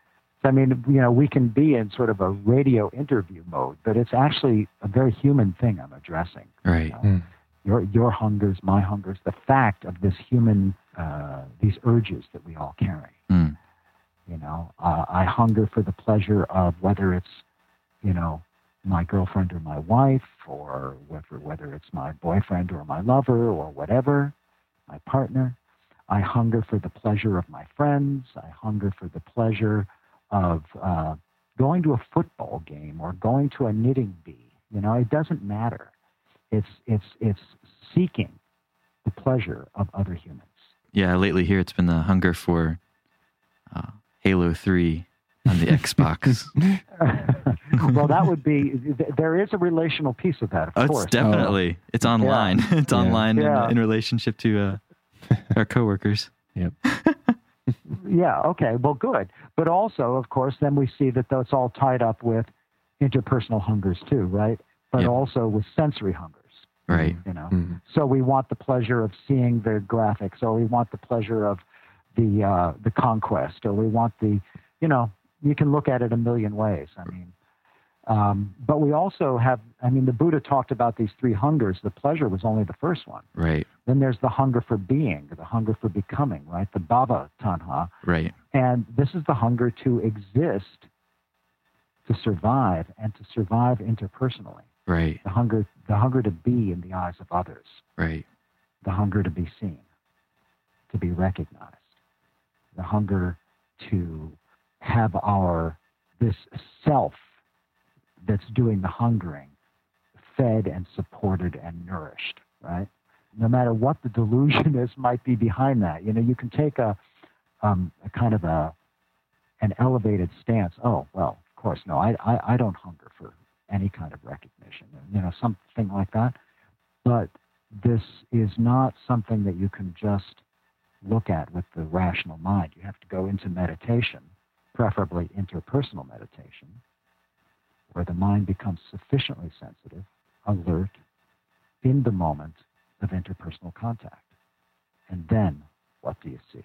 I 0.44 0.52
mean, 0.52 0.84
you 0.88 1.02
know, 1.02 1.12
we 1.12 1.28
can 1.28 1.48
be 1.50 1.76
in 1.76 1.92
sort 1.96 2.10
of 2.10 2.22
a 2.22 2.30
radio 2.30 2.90
interview 2.92 3.44
mode, 3.50 3.78
but 3.84 3.98
it's 3.98 4.14
actually 4.14 4.68
a 4.82 4.88
very 4.88 5.12
human 5.12 5.56
thing 5.60 5.80
I'm 5.82 5.92
addressing. 5.92 6.46
Right. 6.64 6.94
You 7.04 7.10
know? 7.10 7.22
Your 7.66 7.82
your 7.82 8.12
hungers, 8.12 8.58
my 8.62 8.80
hungers, 8.80 9.18
the 9.26 9.34
fact 9.48 9.86
of 9.86 10.00
this 10.02 10.14
human, 10.30 10.76
uh, 10.98 11.42
these 11.62 11.74
urges 11.84 12.24
that 12.34 12.46
we 12.46 12.56
all 12.56 12.76
carry. 12.78 13.16
Mm. 13.32 13.58
You 14.28 14.38
know, 14.38 14.72
uh, 14.80 15.06
I 15.10 15.24
hunger 15.24 15.70
for 15.74 15.82
the 15.82 15.92
pleasure 15.92 16.44
of 16.46 16.76
whether 16.82 17.14
it's, 17.14 17.44
you 18.04 18.14
know, 18.14 18.42
my 18.84 19.04
girlfriend 19.04 19.52
or 19.52 19.60
my 19.60 19.80
wife, 19.80 20.22
or 20.48 20.96
whether 21.08 21.40
whether 21.40 21.74
it's 21.74 21.92
my 21.92 22.12
boyfriend 22.12 22.72
or 22.72 22.86
my 22.86 23.02
lover 23.02 23.50
or 23.50 23.72
whatever, 23.72 24.32
my 24.88 25.00
partner. 25.00 25.56
I 26.08 26.20
hunger 26.20 26.64
for 26.70 26.78
the 26.78 26.90
pleasure 26.90 27.38
of 27.40 27.50
my 27.50 27.66
friends. 27.76 28.26
I 28.36 28.48
hunger 28.50 28.94
for 29.00 29.08
the 29.08 29.20
pleasure 29.20 29.88
of 30.30 30.64
uh, 30.82 31.16
going 31.58 31.82
to 31.84 31.94
a 31.94 32.02
football 32.14 32.62
game 32.68 33.00
or 33.02 33.14
going 33.14 33.50
to 33.58 33.66
a 33.68 33.74
knitting 33.74 34.16
bee. 34.24 34.52
You 34.72 34.82
know, 34.82 34.94
it 34.94 35.10
doesn't 35.10 35.44
matter. 35.44 35.92
It's 36.52 36.68
it's 36.88 37.04
it's 37.20 37.40
seeking 37.94 38.30
the 39.04 39.12
pleasure 39.12 39.68
of 39.76 39.88
other 39.94 40.14
humans. 40.14 40.42
Yeah, 40.94 41.16
lately 41.16 41.46
here 41.46 41.60
it's 41.60 41.74
been 41.74 41.88
the 41.88 42.02
hunger 42.04 42.34
for 42.34 42.80
uh, 43.76 43.92
Halo 44.20 44.54
3 44.54 45.06
on 45.48 45.60
the 45.60 45.66
Xbox. 45.68 46.46
well, 47.94 48.08
that 48.08 48.26
would 48.26 48.44
be. 48.44 48.72
th- 48.98 49.10
There 49.18 49.40
is 49.42 49.50
a 49.52 49.58
relational 49.58 50.14
piece 50.14 50.38
of 50.42 50.50
that, 50.52 50.70
of 50.70 50.74
Oh, 50.78 50.88
course. 50.88 51.04
it's 51.06 51.12
definitely. 51.12 51.78
It's 51.94 52.06
online. 52.06 52.64
It's 52.72 52.94
online 52.94 53.38
Yeah. 53.38 53.66
In, 53.66 53.72
in 53.72 53.80
relationship 53.80 54.38
to 54.40 54.60
uh, 55.30 55.36
our 55.58 55.66
coworkers. 55.66 56.30
Yeah. 56.56 56.70
Okay. 58.46 58.76
Well, 58.80 58.94
good. 58.94 59.30
But 59.58 59.68
also, 59.68 60.16
of 60.16 60.30
course, 60.30 60.56
then 60.62 60.76
we 60.76 60.90
see 60.98 61.10
that 61.12 61.26
that's 61.30 61.52
all 61.52 61.70
tied 61.70 62.02
up 62.02 62.24
with 62.24 62.46
interpersonal 63.02 63.62
hungers 63.62 63.98
too, 64.10 64.24
right? 64.24 64.60
But 64.96 65.02
Yeah. 65.04 65.08
also 65.10 65.48
with 65.48 65.66
sensory 65.76 66.14
hungers. 66.14 66.42
Right. 66.88 67.16
You 67.26 67.34
know. 67.34 67.50
Mm. 67.52 67.82
So 67.94 68.06
we 68.06 68.22
want 68.22 68.48
the 68.50 68.56
pleasure 68.56 69.04
of 69.04 69.12
seeing 69.28 69.60
the 69.62 69.84
graphics, 69.94 70.42
or 70.44 70.54
we 70.54 70.66
want 70.66 70.92
the 70.92 70.98
pleasure 70.98 71.46
of 71.46 71.60
the 72.16 72.44
uh, 72.44 72.74
the 72.84 72.92
conquest, 72.92 73.66
or 73.66 73.74
we 73.74 73.88
want 73.88 74.14
the, 74.22 74.40
you 74.82 74.88
know, 74.88 75.12
you 75.42 75.56
can 75.56 75.72
look 75.72 75.88
at 75.88 76.02
it 76.02 76.14
a 76.14 76.18
million 76.18 76.56
ways. 76.56 76.88
I 76.98 77.04
mean, 77.12 77.34
um, 78.08 78.56
but 78.66 78.80
we 78.82 78.92
also 78.94 79.38
have. 79.38 79.60
I 79.82 79.90
mean, 79.90 80.06
the 80.06 80.14
Buddha 80.14 80.40
talked 80.40 80.72
about 80.72 80.96
these 80.96 81.10
three 81.20 81.34
hungers. 81.34 81.78
The 81.84 81.90
pleasure 81.90 82.30
was 82.30 82.42
only 82.44 82.64
the 82.64 82.78
first 82.80 83.08
one. 83.08 83.24
Right. 83.34 83.66
Then 83.88 84.00
there's 84.00 84.20
the 84.22 84.30
hunger 84.30 84.62
for 84.62 84.78
being, 84.78 85.28
the 85.36 85.44
hunger 85.44 85.76
for 85.82 85.90
becoming, 85.90 86.44
right? 86.48 86.68
The 86.72 86.80
bhava 86.80 87.30
tanha, 87.44 87.90
Right. 88.06 88.34
and 88.54 88.86
this 88.96 89.10
is 89.16 89.24
the 89.28 89.34
hunger 89.34 89.72
to 89.84 90.00
exist, 90.00 90.80
to 92.08 92.14
survive, 92.24 92.86
and 92.98 93.14
to 93.16 93.24
survive 93.34 93.80
interpersonally. 93.80 94.64
Right. 94.88 95.20
The 95.24 95.30
hunger, 95.30 95.66
the 95.88 95.96
hunger 95.96 96.22
to 96.22 96.32
be 96.32 96.72
in 96.72 96.82
the 96.82 96.94
eyes 96.94 97.16
of 97.20 97.28
others 97.32 97.66
Right. 97.98 98.26
the 98.84 98.92
hunger 98.92 99.24
to 99.24 99.30
be 99.30 99.50
seen, 99.60 99.80
to 100.92 100.98
be 100.98 101.12
recognized, 101.12 101.76
the 102.76 102.84
hunger 102.84 103.38
to 103.90 104.32
have 104.80 105.16
our 105.24 105.78
this 106.20 106.36
self 106.84 107.14
that's 108.28 108.46
doing 108.54 108.82
the 108.82 108.88
hungering 108.88 109.50
fed 110.38 110.68
and 110.68 110.86
supported 110.96 111.60
and 111.64 111.86
nourished, 111.86 112.40
right? 112.62 112.88
no 113.38 113.48
matter 113.48 113.74
what 113.74 113.98
the 114.04 114.10
delusion 114.10 114.76
is, 114.78 114.90
might 114.96 115.24
be 115.24 115.36
behind 115.36 115.82
that. 115.82 116.04
You 116.04 116.14
know, 116.14 116.22
you 116.22 116.36
can 116.36 116.50
take 116.50 116.80
a, 116.80 116.98
um, 117.62 117.92
a 118.06 118.10
kind 118.10 118.34
of 118.34 118.44
a 118.44 118.74
an 119.62 119.74
elevated 119.80 120.30
stance. 120.42 120.74
Oh, 120.84 121.08
well, 121.14 121.38
of 121.50 121.62
course, 121.62 121.80
no, 121.86 121.98
I, 121.98 122.16
I, 122.26 122.54
I 122.54 122.58
don't 122.58 122.76
hunger 122.76 123.10
for 123.18 123.34
any 123.72 123.90
kind 123.90 124.14
of 124.14 124.20
recognition, 124.24 124.88
you 125.14 125.22
know, 125.22 125.32
something 125.42 125.94
like 125.94 126.12
that. 126.12 126.34
But 127.04 127.30
this 127.84 128.02
is 128.32 128.50
not 128.58 128.94
something 129.08 129.44
that 129.44 129.58
you 129.58 129.70
can 129.70 129.96
just 130.00 130.42
look 131.08 131.30
at 131.30 131.54
with 131.54 131.66
the 131.76 131.84
rational 131.84 132.38
mind. 132.38 132.72
You 132.76 132.84
have 132.84 133.00
to 133.00 133.08
go 133.08 133.28
into 133.28 133.50
meditation, 133.50 134.22
preferably 134.74 135.30
interpersonal 135.38 136.08
meditation, 136.08 136.68
where 137.94 138.06
the 138.06 138.14
mind 138.14 138.46
becomes 138.46 138.80
sufficiently 138.92 139.52
sensitive, 139.60 140.04
alert, 140.48 140.90
in 141.84 142.04
the 142.04 142.12
moment 142.12 142.56
of 143.02 143.10
interpersonal 143.10 143.74
contact. 143.74 144.24
And 145.10 145.26
then, 145.30 145.64
what 146.02 146.18
do 146.22 146.30
you 146.30 146.40
see? 146.52 146.64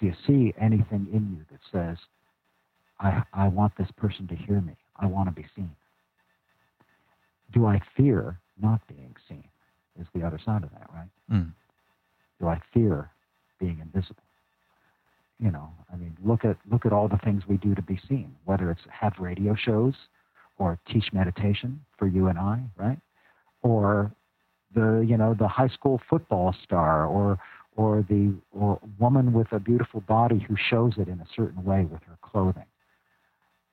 Do 0.00 0.06
you 0.06 0.14
see 0.26 0.54
anything 0.60 1.06
in 1.12 1.36
you 1.38 1.46
that 1.50 1.60
says, 1.72 1.98
I, 3.00 3.22
I 3.32 3.48
want 3.48 3.72
this 3.78 3.90
person 3.96 4.26
to 4.28 4.34
hear 4.34 4.60
me? 4.60 4.74
I 4.96 5.06
want 5.06 5.28
to 5.28 5.32
be 5.32 5.46
seen? 5.54 5.74
Do 7.52 7.66
I 7.66 7.80
fear 7.96 8.38
not 8.60 8.80
being 8.88 9.14
seen? 9.28 9.44
Is 10.00 10.06
the 10.14 10.22
other 10.22 10.40
side 10.44 10.64
of 10.64 10.70
that, 10.70 10.88
right? 10.92 11.08
Mm. 11.30 11.52
Do 12.40 12.48
I 12.48 12.60
fear 12.72 13.10
being 13.60 13.80
invisible? 13.80 14.22
You 15.38 15.50
know, 15.50 15.70
I 15.92 15.96
mean, 15.96 16.16
look 16.24 16.44
at 16.44 16.56
look 16.70 16.86
at 16.86 16.92
all 16.92 17.08
the 17.08 17.18
things 17.18 17.42
we 17.48 17.56
do 17.56 17.74
to 17.74 17.82
be 17.82 18.00
seen. 18.08 18.34
Whether 18.44 18.70
it's 18.70 18.82
have 18.90 19.14
radio 19.18 19.54
shows, 19.54 19.94
or 20.58 20.78
teach 20.90 21.12
meditation 21.12 21.80
for 21.98 22.06
you 22.06 22.28
and 22.28 22.38
I, 22.38 22.62
right? 22.76 22.98
Or 23.62 24.12
the 24.74 25.04
you 25.06 25.16
know 25.16 25.34
the 25.38 25.48
high 25.48 25.68
school 25.68 26.00
football 26.08 26.54
star, 26.64 27.06
or 27.06 27.38
or 27.76 28.04
the 28.08 28.34
or 28.52 28.78
woman 28.98 29.32
with 29.32 29.48
a 29.52 29.58
beautiful 29.58 30.00
body 30.02 30.44
who 30.48 30.56
shows 30.56 30.94
it 30.98 31.08
in 31.08 31.20
a 31.20 31.26
certain 31.34 31.64
way 31.64 31.84
with 31.84 32.02
her 32.04 32.16
clothing, 32.22 32.66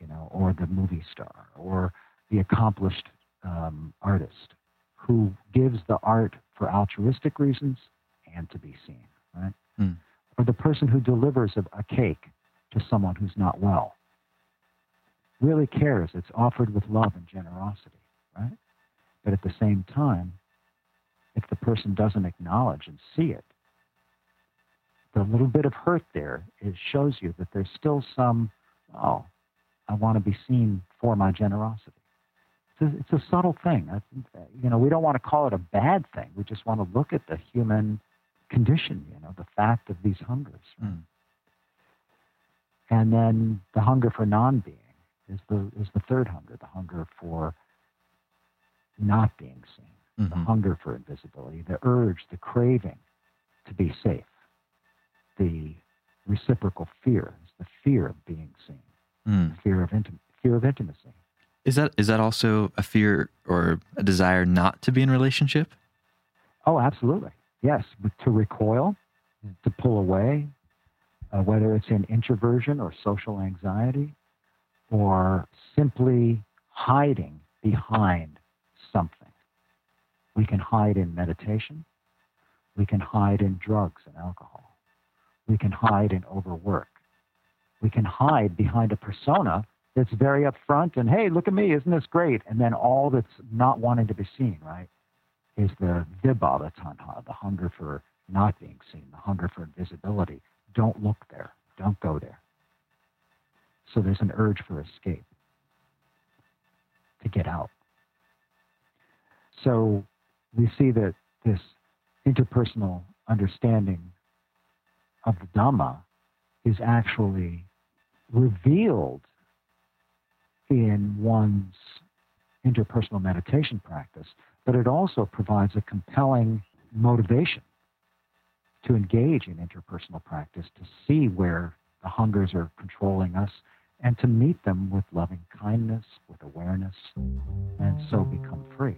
you 0.02 0.08
know, 0.08 0.28
or 0.32 0.54
the 0.60 0.68
movie 0.68 1.04
star, 1.12 1.48
or 1.56 1.94
the 2.32 2.40
accomplished 2.40 3.08
um, 3.44 3.94
artist 4.02 4.56
who 4.96 5.32
gives 5.54 5.80
the 5.88 5.98
art 6.04 6.36
for 6.56 6.70
altruistic 6.70 7.40
reasons 7.40 7.78
and 8.36 8.50
to 8.50 8.58
be 8.58 8.76
seen, 8.86 9.06
right? 9.36 9.54
Mm. 9.80 9.98
Or 10.38 10.46
the 10.46 10.54
person 10.54 10.88
who 10.88 11.00
delivers 11.00 11.52
a, 11.56 11.66
a 11.78 11.84
cake 11.84 12.26
to 12.74 12.84
someone 12.90 13.16
who's 13.16 13.32
not 13.36 13.60
well 13.60 13.96
really 15.40 15.68
cares. 15.68 16.10
It's 16.14 16.28
offered 16.36 16.74
with 16.74 16.84
love 16.90 17.14
and 17.16 17.28
generosity, 17.28 18.00
right? 18.38 18.58
But 19.24 19.34
at 19.34 19.42
the 19.42 19.54
same 19.60 19.86
time, 19.94 20.34
if 21.36 21.44
the 21.50 21.56
person 21.58 21.94
doesn't 21.96 22.26
acknowledge 22.26 22.84
and 22.88 22.98
see 23.16 23.32
it, 23.32 23.46
the 25.14 25.24
little 25.24 25.48
bit 25.48 25.66
of 25.66 25.74
hurt 25.74 26.04
there 26.14 26.46
it 26.60 26.74
shows 26.92 27.16
you 27.20 27.34
that 27.38 27.48
there's 27.54 27.68
still 27.76 28.04
some, 28.16 28.50
oh, 28.96 29.26
I 29.92 29.96
want 29.96 30.16
to 30.16 30.20
be 30.20 30.38
seen 30.48 30.82
for 31.00 31.16
my 31.16 31.32
generosity. 31.32 31.92
It's 32.80 32.94
a, 32.94 33.00
it's 33.00 33.24
a 33.24 33.26
subtle 33.30 33.56
thing. 33.64 33.90
you 34.64 34.70
know, 34.70 34.78
we 34.78 34.90
don't 34.90 35.04
want 35.04 35.16
to 35.16 35.20
call 35.20 35.48
it 35.48 35.54
a 35.54 35.58
bad 35.58 36.06
thing. 36.16 36.30
We 36.36 36.44
just 36.44 36.66
want 36.66 36.80
to 36.80 36.98
look 36.98 37.14
at 37.14 37.22
the 37.28 37.38
human 37.52 38.00
condition, 38.50 39.06
you 39.14 39.20
know, 39.22 39.34
the 39.38 39.46
fact 39.56 39.90
of 39.90 39.98
these 40.04 40.18
hungers. 40.28 40.62
Mm. 40.84 41.02
And 42.90 43.14
then 43.14 43.62
the 43.74 43.82
hunger 43.82 44.12
for 44.12 44.26
non-being 44.26 44.78
is 45.32 45.40
the 45.50 45.72
is 45.80 45.88
the 45.94 46.02
third 46.10 46.28
hunger, 46.28 46.58
the 46.60 46.68
hunger 46.68 47.08
for 47.20 47.56
not 49.00 49.32
being 49.38 49.64
seen, 49.78 50.26
mm-hmm. 50.26 50.40
the 50.40 50.46
hunger 50.46 50.78
for 50.84 50.96
invisibility, 50.96 51.64
the 51.68 51.80
urge, 51.84 52.20
the 52.32 52.38
craving 52.38 53.00
to 53.68 53.74
be 53.74 53.94
safe, 54.04 54.26
the 55.38 55.74
reciprocal 56.28 56.88
fear, 57.04 57.34
the 57.60 57.66
fear 57.84 58.08
of 58.08 58.26
being 58.26 58.50
seen, 58.68 58.82
mm. 59.28 59.62
fear 59.64 59.84
of 59.84 59.92
intim- 59.92 60.20
Is 61.64 61.76
that 61.76 61.94
is 61.98 62.08
that 62.08 62.20
also 62.20 62.72
a 62.78 62.84
fear 62.84 63.30
or 63.48 63.80
a 63.98 64.04
desire 64.04 64.46
not 64.46 64.82
to 64.84 64.92
be 64.92 65.02
in 65.02 65.12
relationship? 65.12 65.74
Oh, 66.66 66.80
absolutely. 66.80 67.32
Yes, 67.62 67.84
to 68.24 68.32
recoil, 68.32 68.96
to 69.64 69.70
pull 69.70 70.00
away, 70.00 70.48
uh, 71.32 71.42
whether 71.42 71.76
it's 71.76 71.90
in 71.90 72.06
introversion 72.06 72.80
or 72.80 72.94
social 73.04 73.40
anxiety, 73.40 74.16
or 74.90 75.48
simply 75.76 76.44
hiding 76.70 77.40
behind 77.62 78.40
something. 78.92 79.28
We 80.36 80.46
can 80.46 80.60
hide 80.60 80.98
in 80.98 81.14
meditation. 81.14 81.86
We 82.76 82.86
can 82.86 83.00
hide 83.00 83.42
in 83.42 83.60
drugs 83.64 84.02
and 84.08 84.16
alcohol. 84.16 84.78
We 85.48 85.58
can 85.58 85.72
hide 85.72 86.12
in 86.12 86.24
overwork. 86.26 86.88
We 87.82 87.90
can 87.90 88.06
hide 88.06 88.56
behind 88.56 88.92
a 88.92 88.96
persona 88.96 89.66
that's 89.96 90.12
very 90.14 90.44
upfront 90.44 90.98
and, 90.98 91.10
hey, 91.10 91.30
look 91.30 91.48
at 91.48 91.54
me, 91.54 91.74
isn't 91.74 91.92
this 91.92 92.06
great? 92.10 92.42
And 92.48 92.60
then 92.60 92.74
all 92.74 93.10
that's 93.10 93.28
not 93.52 93.80
wanting 93.80 94.08
to 94.08 94.14
be 94.14 94.28
seen, 94.38 94.60
right, 94.64 94.88
is 95.58 95.70
the 95.80 96.06
vibhava 96.24 96.72
tanha, 96.76 97.26
the 97.26 97.34
hunger 97.34 97.72
for 97.78 98.04
not 98.30 98.58
being 98.60 98.80
seen, 98.92 99.04
the 99.12 99.18
hunger 99.18 99.50
for 99.54 99.64
invisibility. 99.64 100.42
Don't 100.74 101.04
look 101.04 101.18
there. 101.30 101.54
Don't 101.78 102.00
go 102.00 102.20
there. 102.20 102.40
So 103.94 104.00
there's 104.00 104.22
an 104.22 104.32
urge 104.36 104.60
for 104.68 104.80
escape, 104.80 105.26
to 107.24 107.30
get 107.30 107.48
out. 107.48 107.70
So 109.64 110.06
we 110.58 110.72
see 110.78 110.92
that 110.92 111.14
this 111.46 111.60
interpersonal 112.26 113.02
understanding 113.28 114.12
of 115.26 115.36
the 115.40 115.48
Dhamma 115.60 115.98
is 116.64 116.78
actually 116.84 117.66
revealed 118.32 119.22
in 120.80 121.16
one's 121.18 121.76
interpersonal 122.66 123.22
meditation 123.22 123.82
practice, 123.84 124.28
but 124.66 124.76
it 124.76 124.88
also 124.88 125.30
provides 125.32 125.76
a 125.76 125.82
compelling 125.82 126.62
motivation 126.94 127.62
to 128.86 128.96
engage 128.96 129.48
in 129.48 129.56
interpersonal 129.56 130.24
practice, 130.24 130.66
to 130.76 130.88
see 131.08 131.28
where 131.28 131.76
the 132.04 132.10
hungers 132.10 132.54
are 132.54 132.72
controlling 132.78 133.36
us, 133.36 133.52
and 134.04 134.18
to 134.18 134.28
meet 134.28 134.64
them 134.66 134.90
with 134.90 135.04
loving 135.12 135.42
kindness, 135.62 136.04
with 136.28 136.42
awareness, 136.42 136.96
and 137.16 138.02
so 138.10 138.24
become 138.24 138.66
free. 138.76 138.98